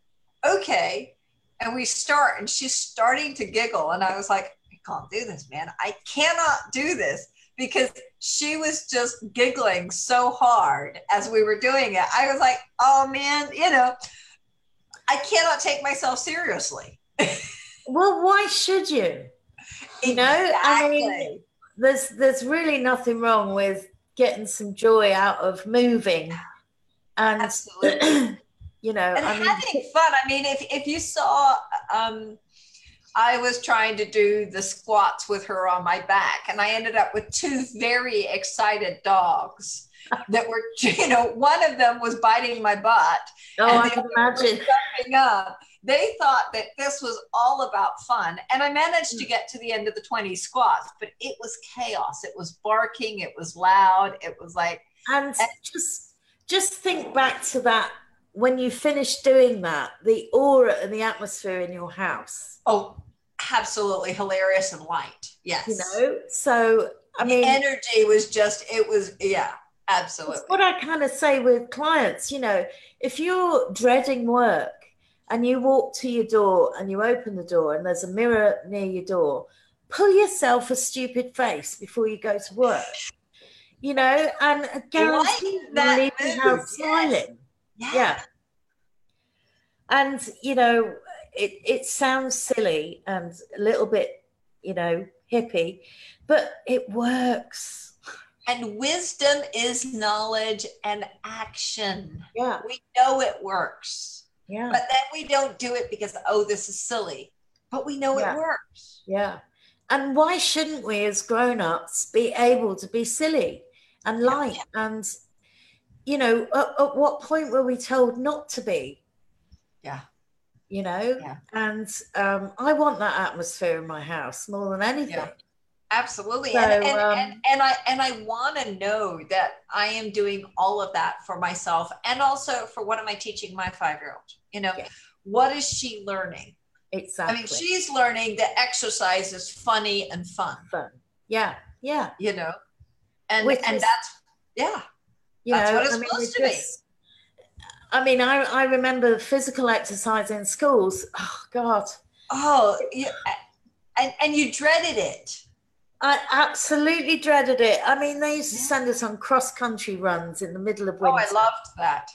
"Okay." 0.45 1.15
And 1.61 1.73
we 1.73 1.85
start, 1.85 2.39
and 2.39 2.49
she's 2.49 2.75
starting 2.75 3.33
to 3.35 3.45
giggle, 3.45 3.91
and 3.91 4.03
I 4.03 4.17
was 4.17 4.29
like, 4.29 4.51
"I 4.69 4.75
can't 4.85 5.09
do 5.09 5.23
this, 5.23 5.49
man. 5.49 5.71
I 5.79 5.95
cannot 6.05 6.73
do 6.73 6.95
this 6.95 7.27
because 7.57 7.91
she 8.19 8.57
was 8.57 8.87
just 8.87 9.17
giggling 9.33 9.91
so 9.91 10.31
hard 10.31 10.99
as 11.11 11.29
we 11.29 11.43
were 11.43 11.59
doing 11.59 11.93
it. 11.93 12.05
I 12.15 12.27
was 12.27 12.39
like, 12.39 12.57
oh 12.81 13.07
man, 13.07 13.49
you 13.53 13.69
know, 13.69 13.93
I 15.09 15.17
cannot 15.17 15.59
take 15.59 15.83
myself 15.83 16.19
seriously. 16.19 16.99
well, 17.87 18.23
why 18.23 18.47
should 18.47 18.89
you? 18.89 19.25
You 20.03 20.15
know, 20.15 20.51
I 20.63 20.89
mean, 20.89 21.39
there's 21.77 22.09
there's 22.09 22.43
really 22.43 22.77
nothing 22.77 23.19
wrong 23.19 23.53
with 23.53 23.87
getting 24.15 24.45
some 24.45 24.75
joy 24.75 25.13
out 25.13 25.39
of 25.39 25.65
moving, 25.65 26.33
and 27.17 27.41
Absolutely. 27.41 28.37
you 28.81 28.93
know, 28.93 29.13
and 29.15 29.25
I 29.25 29.37
mean, 29.37 29.47
having 29.47 29.89
fun. 29.93 30.11
I 30.23 30.27
mean, 30.27 30.45
if 30.45 30.65
if 30.69 30.87
you 30.87 30.99
saw 30.99 31.55
um, 31.93 32.37
I 33.15 33.37
was 33.37 33.61
trying 33.61 33.95
to 33.97 34.05
do 34.05 34.47
the 34.47 34.61
squats 34.61 35.29
with 35.29 35.45
her 35.45 35.67
on 35.67 35.83
my 35.83 36.01
back, 36.01 36.47
and 36.49 36.59
I 36.59 36.71
ended 36.71 36.95
up 36.95 37.13
with 37.13 37.29
two 37.29 37.63
very 37.75 38.25
excited 38.25 39.01
dogs 39.03 39.87
that 40.29 40.47
were, 40.47 40.61
you 40.79 41.07
know, 41.07 41.31
one 41.35 41.63
of 41.63 41.77
them 41.77 41.99
was 42.01 42.15
biting 42.15 42.61
my 42.61 42.75
butt. 42.75 43.21
Oh, 43.59 43.77
I 43.77 43.89
can 43.89 44.05
imagine. 44.15 44.59
Jumping 44.97 45.15
up. 45.15 45.59
They 45.83 46.15
thought 46.19 46.45
that 46.53 46.67
this 46.77 47.01
was 47.01 47.21
all 47.33 47.63
about 47.63 47.99
fun. 48.07 48.39
And 48.51 48.63
I 48.63 48.71
managed 48.71 49.11
to 49.11 49.23
hmm. 49.23 49.29
get 49.29 49.47
to 49.49 49.59
the 49.59 49.71
end 49.71 49.87
of 49.87 49.95
the 49.95 50.01
20 50.01 50.35
squats, 50.35 50.89
but 50.99 51.09
it 51.19 51.35
was 51.39 51.57
chaos. 51.75 52.23
It 52.23 52.33
was 52.35 52.59
barking, 52.63 53.19
it 53.19 53.33
was 53.37 53.55
loud, 53.55 54.17
it 54.21 54.35
was 54.39 54.55
like. 54.55 54.81
And, 55.09 55.27
and 55.27 55.49
just 55.61 56.15
just 56.47 56.73
think 56.73 57.13
back 57.13 57.41
to 57.41 57.59
that 57.61 57.91
when 58.33 58.57
you 58.57 58.69
finish 58.71 59.21
doing 59.21 59.61
that, 59.61 59.91
the 60.03 60.29
aura 60.33 60.73
and 60.81 60.93
the 60.93 61.01
atmosphere 61.01 61.61
in 61.61 61.71
your 61.71 61.91
house. 61.91 62.59
Oh, 62.65 62.97
absolutely 63.51 64.13
hilarious 64.13 64.73
and 64.73 64.83
light. 64.85 65.31
Yes. 65.43 65.67
You 65.67 65.77
know, 65.77 66.19
so 66.29 66.89
I 67.17 67.25
mean, 67.25 67.41
the 67.41 67.47
energy 67.47 68.05
was 68.05 68.29
just, 68.29 68.65
it 68.71 68.87
was, 68.87 69.15
yeah, 69.19 69.51
absolutely. 69.87 70.43
what 70.47 70.61
I 70.61 70.79
kind 70.79 71.03
of 71.03 71.11
say 71.11 71.39
with 71.39 71.69
clients, 71.69 72.31
you 72.31 72.39
know, 72.39 72.65
if 72.99 73.19
you're 73.19 73.71
dreading 73.71 74.25
work 74.25 74.71
and 75.33 75.43
you 75.43 75.59
walk 75.59 75.95
to 75.95 76.07
your 76.07 76.25
door 76.25 76.73
and 76.77 76.91
you 76.91 77.01
open 77.01 77.35
the 77.35 77.43
door 77.43 77.73
and 77.73 77.83
there's 77.83 78.03
a 78.03 78.07
mirror 78.07 78.57
near 78.67 78.85
your 78.85 79.03
door, 79.03 79.47
pull 79.89 80.15
yourself 80.15 80.69
a 80.69 80.75
stupid 80.75 81.35
face 81.35 81.75
before 81.75 82.07
you 82.07 82.19
go 82.19 82.37
to 82.37 82.53
work. 82.53 82.83
You 83.81 83.95
know, 83.95 84.29
and 84.39 84.69
guarantee 84.91 85.59
that 85.73 85.97
leave 85.97 86.11
the 86.19 86.39
house 86.39 86.75
yes. 86.77 86.87
smiling. 86.87 87.37
Yeah. 87.77 87.93
Yeah. 87.95 88.21
And 89.89 90.29
you 90.43 90.53
know, 90.53 90.93
it 91.33 91.53
it 91.65 91.85
sounds 91.87 92.35
silly 92.35 93.01
and 93.07 93.33
a 93.57 93.59
little 93.59 93.87
bit, 93.87 94.23
you 94.61 94.75
know, 94.75 95.07
hippie, 95.31 95.79
but 96.27 96.53
it 96.67 96.87
works. 96.91 97.93
And 98.47 98.77
wisdom 98.77 99.41
is 99.55 99.93
knowledge 99.93 100.67
and 100.83 101.05
action. 101.23 102.23
Yeah. 102.35 102.61
We 102.67 102.81
know 102.95 103.19
it 103.19 103.37
works, 103.41 104.22
Yeah. 104.47 104.69
but 104.71 104.83
then 104.89 105.01
we 105.13 105.25
don't 105.27 105.57
do 105.57 105.73
it 105.73 105.89
because, 105.89 106.15
oh, 106.27 106.43
this 106.45 106.69
is 106.69 106.79
silly, 106.79 107.31
but 107.71 107.85
we 107.85 107.97
know 107.97 108.19
Yeah. 108.19 108.33
it 108.33 108.37
works. 108.37 109.01
Yeah. 109.07 109.39
And 109.89 110.15
why 110.15 110.37
shouldn't 110.37 110.85
we 110.85 111.05
as 111.05 111.21
grown-ups 111.21 112.11
be 112.11 112.33
able 112.33 112.75
to 112.75 112.87
be 112.87 113.03
silly 113.05 113.63
and 114.05 114.19
Yeah. 114.19 114.25
light 114.25 114.57
and 114.73 115.05
you 116.05 116.17
know, 116.17 116.45
at, 116.53 116.67
at 116.77 116.97
what 116.97 117.21
point 117.21 117.49
were 117.49 117.63
we 117.63 117.77
told 117.77 118.17
not 118.17 118.49
to 118.49 118.61
be? 118.61 119.01
Yeah. 119.83 120.01
You 120.67 120.83
know? 120.83 121.17
Yeah. 121.21 121.37
And 121.53 121.87
um, 122.15 122.51
I 122.57 122.73
want 122.73 122.99
that 122.99 123.17
atmosphere 123.29 123.77
in 123.79 123.87
my 123.87 124.01
house 124.01 124.49
more 124.49 124.69
than 124.69 124.81
anything. 124.81 125.29
Yeah. 125.93 125.99
Absolutely. 126.01 126.51
So, 126.51 126.59
and, 126.59 126.83
and, 126.83 126.99
um, 126.99 127.17
and, 127.17 127.33
and 127.51 127.61
I 127.61 127.73
and 127.87 128.01
I 128.01 128.11
want 128.23 128.57
to 128.59 128.75
know 128.75 129.19
that 129.29 129.51
I 129.73 129.87
am 129.87 130.09
doing 130.11 130.43
all 130.57 130.81
of 130.81 130.91
that 130.93 131.17
for 131.25 131.39
myself 131.39 131.89
and 132.05 132.21
also 132.21 132.65
for 132.65 132.83
what 132.85 132.99
am 132.99 133.07
I 133.07 133.13
teaching 133.15 133.55
my 133.55 133.69
five-year-old? 133.69 134.21
You 134.53 134.61
know, 134.61 134.73
Yeah. 134.77 134.87
what 135.23 135.55
is 135.55 135.67
she 135.69 136.03
learning? 136.05 136.55
Exactly. 136.91 137.33
I 137.35 137.37
mean, 137.39 137.47
she's 137.47 137.89
learning 137.89 138.35
that 138.37 138.51
exercise 138.57 139.33
is 139.33 139.49
funny 139.49 140.09
and 140.11 140.27
fun, 140.27 140.57
fun. 140.71 140.89
Yeah. 141.27 141.55
Yeah. 141.81 142.11
you 142.19 142.33
know. 142.33 142.51
And 143.29 143.47
Which 143.47 143.59
and 143.67 143.77
is- 143.77 143.81
that's 143.81 144.09
yeah. 144.55 144.81
You 145.45 145.55
That's 145.55 145.71
know, 145.71 145.77
what 145.77 145.85
it's 145.85 145.95
I 145.95 145.99
mean, 145.99 146.09
supposed 146.09 146.35
to 146.37 146.41
be. 146.43 146.53
I 147.91 148.03
mean, 148.03 148.21
I, 148.21 148.43
I 148.43 148.63
remember 148.63 149.19
physical 149.19 149.69
exercise 149.69 150.31
in 150.31 150.45
schools. 150.45 151.05
Oh 151.19 151.39
God, 151.51 151.85
Oh, 152.31 152.77
you, 152.91 153.07
and 153.99 154.13
and 154.21 154.33
you 154.35 154.51
dreaded 154.51 154.97
it. 154.97 155.27
I 156.03 156.19
absolutely 156.33 157.17
dreaded 157.17 157.61
it. 157.61 157.79
I 157.85 157.97
mean, 157.97 158.19
they 158.19 158.35
used 158.37 158.51
to 158.51 158.57
send 158.59 158.89
us 158.89 159.01
on 159.03 159.17
cross 159.17 159.53
country 159.53 159.95
runs 159.95 160.41
in 160.41 160.51
the 160.53 160.59
middle 160.59 160.89
of 160.89 160.99
winter. 160.99 161.15
Oh. 161.17 161.27
I 161.29 161.31
loved 161.31 161.67
that. 161.77 162.09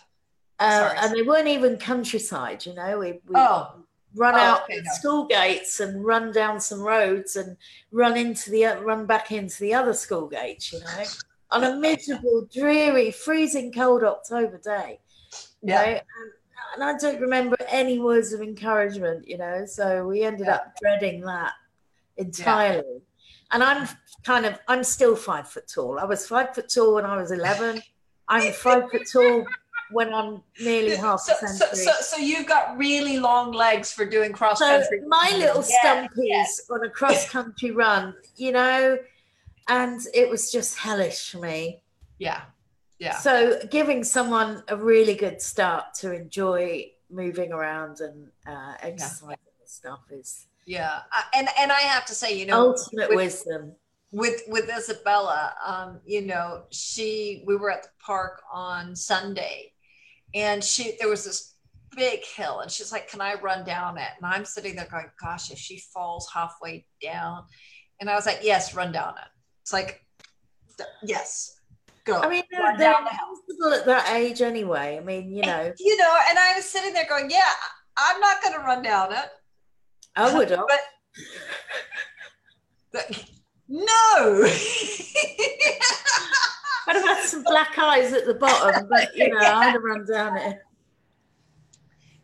uh, 0.61 0.93
and 0.99 1.15
they 1.15 1.23
weren't 1.23 1.49
even 1.49 1.79
countryside. 1.79 2.67
You 2.67 2.75
know, 2.75 2.99
we 2.99 3.13
we 3.27 3.35
Oh, 3.35 3.77
run 4.15 4.35
Oh, 4.35 4.39
out 4.39 4.65
okay, 4.65 4.81
no. 4.85 4.93
school 4.93 5.25
gates 5.27 5.81
and 5.81 6.05
run 6.05 6.33
down 6.33 6.61
some 6.61 6.81
roads 6.81 7.37
and 7.37 7.57
run 7.91 8.17
into 8.17 8.51
the 8.51 8.67
o- 8.67 8.83
run 8.83 9.07
back 9.07 9.33
into 9.33 9.59
the 9.61 9.73
other 9.75 9.95
school 9.95 10.27
gates. 10.29 10.71
You 10.73 10.81
know, 10.81 11.05
on 11.51 11.65
a 11.65 11.77
miserable, 11.77 12.47
dreary, 12.53 13.11
freezing 13.11 13.73
cold 13.73 14.05
October 14.05 14.59
day. 14.63 15.01
yeah. 15.63 15.75
know, 15.77 15.85
and, 15.93 16.01
and 16.75 16.85
I 16.85 16.99
don't 16.99 17.21
remember 17.23 17.57
any 17.69 17.99
words 17.99 18.35
of 18.35 18.43
encouragement, 18.43 19.27
you 19.27 19.39
know, 19.39 19.65
so 19.65 20.07
we 20.07 20.25
ended 20.25 20.47
Yeah. 20.49 20.57
up 20.57 20.77
dreading 20.79 21.23
that 21.23 21.53
entirely. 22.19 23.01
And 23.51 23.63
I'm 23.63 23.89
kind 24.25 24.45
of, 24.47 24.59
I'm 24.69 24.85
still 24.85 25.17
five 25.17 25.49
foot 25.49 25.69
tall. 25.69 25.99
I 25.99 26.05
was 26.05 26.27
five 26.27 26.55
foot 26.55 26.69
tall 26.69 26.95
when 26.97 27.05
I 27.07 27.17
was 27.17 27.31
11. 27.33 27.83
I'm 28.29 28.53
five 28.53 28.91
foot 28.91 29.07
tall 29.11 29.47
when 29.91 30.13
I'm 30.13 30.43
nearly 30.61 30.97
half 30.97 31.21
So, 31.21 31.33
a 31.33 31.37
so, 31.49 31.57
century. 31.57 31.79
so, 31.85 31.93
so 32.03 32.17
you've 32.19 32.47
got 32.47 32.77
really 32.77 33.19
long 33.19 33.53
legs 33.53 33.91
for 33.91 34.05
doing 34.05 34.33
cross 34.33 34.59
So 34.59 34.67
country. 34.81 35.01
my 35.07 35.33
little 35.39 35.65
Yeah, 35.67 36.07
stumpies 36.07 36.09
yes. 36.17 36.61
on 36.71 36.85
a 36.85 36.91
cross 36.91 37.29
country 37.37 37.71
run, 37.71 38.15
you 38.37 38.53
know, 38.53 38.99
and 39.69 40.01
it 40.15 40.29
was 40.29 40.53
just 40.53 40.77
hellish 40.77 41.31
for 41.31 41.39
me. 41.39 41.83
Yeah, 42.19 42.43
yeah, 42.99 43.17
So 43.17 43.61
giving 43.71 44.03
someone 44.05 44.63
a 44.69 44.77
really 44.77 45.15
good 45.15 45.41
start 45.41 45.95
to 46.01 46.13
enjoy 46.15 46.91
moving 47.11 47.53
around 47.53 48.01
and 48.01 48.29
uh, 48.47 48.75
exercising 48.81 49.29
and 49.61 49.69
stuff 49.69 50.01
is 50.11 50.47
yeah. 50.69 51.01
And 51.35 51.49
and 51.59 51.73
I 51.73 51.81
have 51.81 52.05
to 52.07 52.15
say, 52.15 52.39
you 52.39 52.47
know, 52.47 52.71
ultimate 52.71 53.09
with- 53.09 53.17
wisdom. 53.17 53.75
with 54.13 54.43
with 54.49 54.69
Isabella, 54.69 55.55
um, 55.67 56.01
you 56.05 56.21
know, 56.21 56.65
she 56.71 57.43
we 57.47 57.57
were 57.57 57.71
at 57.71 57.85
the 57.85 57.89
park 58.05 58.43
on 58.53 58.95
Sunday, 58.95 59.73
and 60.35 60.63
she 60.63 60.93
there 61.01 61.09
was 61.09 61.25
this 61.25 61.55
big 61.97 62.21
hill, 62.25 62.61
and 62.61 62.71
she's 62.71 62.93
like, 62.93 63.09
"Can 63.09 63.23
I 63.23 63.35
run 63.35 63.65
down 63.65 63.97
it?" 63.97 64.11
And 64.19 64.27
I'm 64.27 64.45
sitting 64.45 64.77
there 64.77 64.89
going, 64.91 65.11
"Gosh, 65.21 65.51
if 65.51 65.59
she 65.59 65.79
falls 65.95 66.29
halfway 66.33 66.87
down," 67.03 67.45
and 67.99 68.11
I 68.11 68.15
was 68.15 68.27
like, 68.27 68.41
"Yes, 68.43 68.75
run 68.75 68.93
down 68.93 69.15
it." 69.17 69.29
It's 69.63 69.73
like, 69.73 70.05
yes, 71.03 71.61
go. 72.05 72.21
I 72.21 72.29
mean, 72.29 72.43
they're, 72.51 72.61
run 72.61 72.79
they're 72.79 72.95
the 73.49 73.77
at 73.79 73.87
that 73.87 74.13
age 74.15 74.43
anyway. 74.43 74.99
I 74.99 75.05
mean, 75.05 75.35
you 75.35 75.43
know, 75.43 75.61
And, 75.61 75.75
you 75.79 75.97
know, 75.97 76.17
and 76.29 76.39
I 76.39 76.55
was 76.57 76.65
sitting 76.65 76.93
there 76.93 77.07
going, 77.09 77.31
"Yeah, 77.31 77.53
I'm 77.97 78.21
not 78.21 78.43
going 78.43 78.55
to 78.55 78.61
run 78.61 78.83
down 78.83 79.13
it." 79.13 79.31
I 80.19 80.35
would 80.37 80.51
have. 80.51 80.65
But, 80.69 80.81
but 82.93 83.25
no. 83.69 84.45
I'd 86.87 86.97
have 86.97 87.05
had 87.05 87.25
some 87.27 87.43
black 87.45 87.77
eyes 87.79 88.13
at 88.13 88.27
the 88.27 88.35
bottom, 88.35 88.89
but 88.91 89.15
you 89.17 89.29
know, 89.29 89.39
I'd 89.41 89.73
have 89.73 89.83
run 89.83 90.07
down 90.07 90.37
it. 90.39 90.59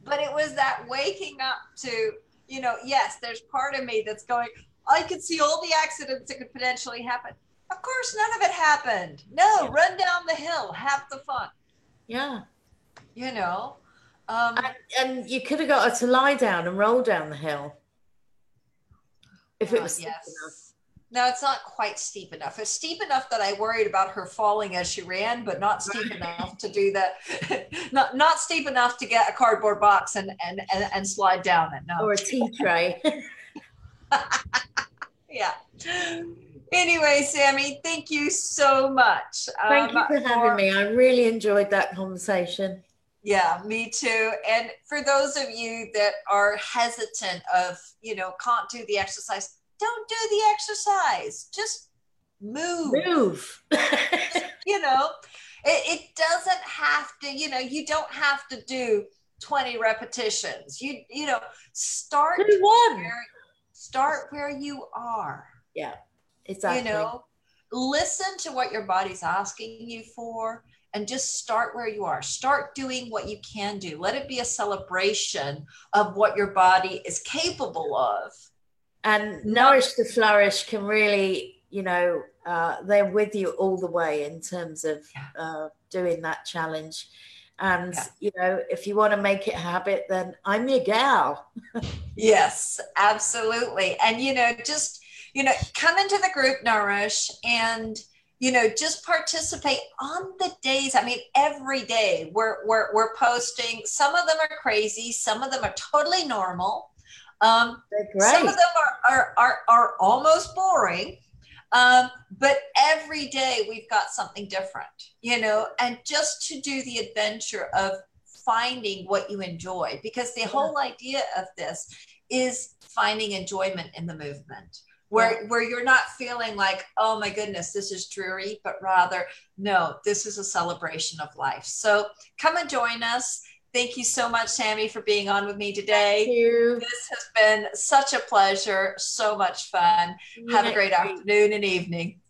but 0.04 0.20
it 0.20 0.32
was 0.32 0.54
that 0.54 0.84
waking 0.88 1.36
up 1.42 1.58
to 1.76 2.12
you 2.48 2.60
know 2.60 2.76
yes 2.84 3.16
there's 3.22 3.40
part 3.40 3.74
of 3.74 3.84
me 3.86 4.02
that's 4.06 4.24
going 4.24 4.48
i 4.86 5.00
could 5.02 5.22
see 5.22 5.40
all 5.40 5.62
the 5.62 5.70
accidents 5.82 6.30
that 6.30 6.36
could 6.38 6.52
potentially 6.52 7.00
happen 7.00 7.30
of 7.70 7.80
course 7.80 8.14
none 8.14 8.34
of 8.38 8.46
it 8.46 8.52
happened 8.52 9.24
no 9.32 9.62
Yeah. 9.62 9.68
run 9.72 9.96
down 9.96 10.26
the 10.28 10.34
hill 10.34 10.70
have 10.72 11.04
the 11.10 11.18
fun 11.20 11.48
Yeah. 12.06 12.40
you 13.14 13.32
know 13.32 13.76
um 14.28 14.58
And, 14.58 14.76
and 15.00 15.30
you 15.30 15.40
could 15.40 15.58
have 15.60 15.68
got 15.68 15.90
her 15.90 15.96
to 16.00 16.06
lie 16.06 16.34
down 16.34 16.68
and 16.68 16.76
roll 16.76 17.00
down 17.02 17.30
the 17.30 17.36
hill 17.36 17.74
if 19.60 19.72
it 19.72 19.80
uh, 19.80 19.82
was 19.82 19.98
enough. 19.98 20.14
yes 20.26 20.74
no 21.10 21.26
it's 21.26 21.42
not 21.42 21.62
quite 21.64 21.98
steep 21.98 22.34
enough 22.34 22.58
it's 22.58 22.70
steep 22.70 23.02
enough 23.02 23.28
that 23.30 23.40
i 23.40 23.52
worried 23.54 23.86
about 23.86 24.10
her 24.10 24.26
falling 24.26 24.76
as 24.76 24.90
she 24.90 25.02
ran 25.02 25.44
but 25.44 25.60
not 25.60 25.82
steep 25.82 26.10
enough 26.10 26.56
to 26.58 26.68
do 26.68 26.92
that 26.92 27.14
not 27.92 28.16
not 28.16 28.38
steep 28.38 28.66
enough 28.66 28.98
to 28.98 29.06
get 29.06 29.28
a 29.28 29.32
cardboard 29.32 29.80
box 29.80 30.16
and 30.16 30.30
and 30.44 30.60
and, 30.72 30.88
and 30.92 31.06
slide 31.06 31.42
down 31.42 31.72
it 31.74 31.82
no 31.86 32.04
or 32.04 32.12
a 32.12 32.16
tea 32.16 32.48
tray. 32.58 33.00
yeah. 35.30 35.52
Anyway, 36.72 37.22
Sammy, 37.28 37.80
thank 37.84 38.10
you 38.10 38.30
so 38.30 38.90
much. 38.90 39.48
Thank 39.68 39.94
um, 39.94 40.06
you 40.10 40.20
for 40.20 40.28
having 40.28 40.56
me. 40.56 40.70
I 40.70 40.88
really 40.88 41.26
enjoyed 41.26 41.70
that 41.70 41.94
conversation. 41.94 42.82
Yeah, 43.24 43.62
me 43.64 43.88
too. 43.88 44.32
And 44.48 44.70
for 44.86 45.02
those 45.02 45.36
of 45.36 45.50
you 45.50 45.88
that 45.94 46.12
are 46.30 46.56
hesitant 46.56 47.42
of, 47.54 47.78
you 48.02 48.14
know, 48.14 48.34
can't 48.42 48.68
do 48.68 48.84
the 48.86 48.98
exercise, 48.98 49.56
don't 49.80 50.08
do 50.08 50.14
the 50.30 50.42
exercise. 50.52 51.48
Just 51.52 51.88
move. 52.40 52.92
Move. 53.04 53.62
You 54.66 54.80
know, 54.80 55.10
it, 55.66 56.00
it 56.00 56.16
doesn't 56.16 56.62
have 56.62 57.10
to, 57.20 57.30
you 57.30 57.50
know, 57.50 57.58
you 57.58 57.84
don't 57.84 58.10
have 58.10 58.48
to 58.48 58.62
do 58.62 59.04
20 59.42 59.76
repetitions. 59.76 60.80
You, 60.80 61.02
you 61.10 61.26
know, 61.26 61.38
start 61.74 62.40
one. 62.60 62.96
where, 62.96 63.26
start 63.74 64.28
where 64.30 64.48
you 64.48 64.86
are. 64.94 65.44
Yeah. 65.74 65.96
Exactly. 66.46 66.78
you 66.78 66.96
know 66.96 67.24
listen 67.74 68.38
to 68.38 68.52
what 68.52 68.70
your 68.70 68.86
body's 68.86 69.22
asking 69.22 69.88
you 69.90 70.02
for 70.14 70.64
and 70.94 71.06
just 71.08 71.36
start 71.38 71.74
where 71.74 71.88
you 71.88 72.04
are 72.04 72.22
start 72.22 72.74
doing 72.74 73.10
what 73.10 73.28
you 73.28 73.38
can 73.54 73.78
do 73.78 73.98
let 73.98 74.14
it 74.14 74.28
be 74.28 74.38
a 74.38 74.44
celebration 74.44 75.66
of 75.92 76.16
what 76.16 76.36
your 76.36 76.48
body 76.48 77.02
is 77.04 77.20
capable 77.20 77.94
of 77.96 78.32
and 79.04 79.44
Nourish 79.44 79.92
to 79.94 80.04
Flourish 80.06 80.64
can 80.64 80.82
really, 80.82 81.56
you 81.68 81.82
know, 81.82 82.22
uh, 82.46 82.76
they're 82.84 83.10
with 83.10 83.34
you 83.34 83.50
all 83.50 83.76
the 83.76 83.90
way 83.90 84.24
in 84.24 84.40
terms 84.40 84.84
of 84.84 85.06
uh, 85.38 85.68
doing 85.90 86.22
that 86.22 86.46
challenge. 86.46 87.08
And, 87.58 87.92
Yeah. 87.92 88.06
you 88.18 88.30
know, 88.36 88.60
if 88.70 88.86
you 88.86 88.96
want 88.96 89.12
to 89.12 89.20
make 89.20 89.46
it 89.46 89.54
a 89.54 89.58
habit, 89.58 90.06
then 90.08 90.34
I'm 90.44 90.66
your 90.68 90.80
gal. 90.80 91.52
yes 92.16 92.80
absolutely 92.96 93.96
and 94.04 94.20
you 94.20 94.32
know 94.32 94.52
just 94.64 95.00
you 95.34 95.42
know 95.42 95.52
come 95.74 95.98
into 95.98 96.16
the 96.18 96.30
group 96.32 96.62
nourish 96.62 97.28
and 97.44 97.96
you 98.44 98.52
know 98.52 98.68
just 98.68 99.06
participate 99.06 99.78
on 100.00 100.22
the 100.38 100.52
days 100.62 100.94
i 100.94 101.02
mean 101.02 101.18
every 101.34 101.82
day 101.82 102.30
we're 102.34 102.56
we're, 102.66 102.94
we're 102.94 103.14
posting. 103.16 103.80
Some 103.84 104.14
of 104.14 104.26
them 104.26 104.36
are 104.44 104.56
crazy 104.60 105.12
some 105.12 105.42
of 105.42 105.50
them 105.50 105.64
are 105.64 105.74
totally 105.92 106.26
normal 106.26 106.90
um 107.40 107.82
Some 108.18 108.48
of 108.48 108.54
them 108.54 108.72
are, 108.84 109.10
are, 109.10 109.34
are, 109.36 109.58
are 109.68 109.94
almost 109.98 110.54
boring. 110.54 111.18
Um, 111.72 112.08
but 112.38 112.58
every 112.78 113.26
day 113.26 113.66
we've 113.68 113.90
got 113.90 114.10
something 114.10 114.46
different, 114.46 114.94
you 115.22 115.40
know, 115.40 115.66
and 115.80 115.98
just 116.06 116.46
to 116.48 116.60
do 116.60 116.82
the 116.84 116.98
adventure 116.98 117.66
of 117.76 117.92
finding 118.44 119.06
what 119.06 119.28
you 119.28 119.40
enjoy, 119.40 119.98
because 120.02 120.32
the 120.34 120.42
whole 120.42 120.78
idea 120.78 121.22
of 121.36 121.46
this 121.56 121.92
is 122.30 122.76
finding 122.80 123.32
enjoyment 123.32 123.90
in 123.94 124.06
the 124.06 124.14
movement 124.14 124.82
where 125.08 125.46
where 125.46 125.62
you're 125.62 125.84
not 125.84 126.08
feeling 126.18 126.56
like 126.56 126.84
oh 126.98 127.18
my 127.18 127.30
goodness 127.30 127.72
this 127.72 127.92
is 127.92 128.08
dreary 128.08 128.60
but 128.64 128.76
rather 128.82 129.26
no 129.58 129.96
this 130.04 130.26
is 130.26 130.38
a 130.38 130.44
celebration 130.44 131.20
of 131.20 131.28
life. 131.36 131.64
So 131.64 132.06
come 132.38 132.56
and 132.56 132.68
join 132.68 133.02
us. 133.02 133.42
Thank 133.72 133.96
you 133.96 134.04
so 134.04 134.28
much 134.28 134.48
sammy 134.48 134.86
for 134.86 135.02
being 135.02 135.28
on 135.28 135.46
with 135.46 135.56
me 135.56 135.72
today. 135.72 136.26
This 136.78 137.10
has 137.10 137.26
been 137.34 137.66
such 137.74 138.12
a 138.12 138.20
pleasure 138.20 138.94
so 138.98 139.36
much 139.36 139.68
fun. 139.70 140.14
Have 140.50 140.66
a 140.66 140.72
great 140.72 140.92
afternoon 140.92 141.52
and 141.52 141.64
evening 141.64 142.20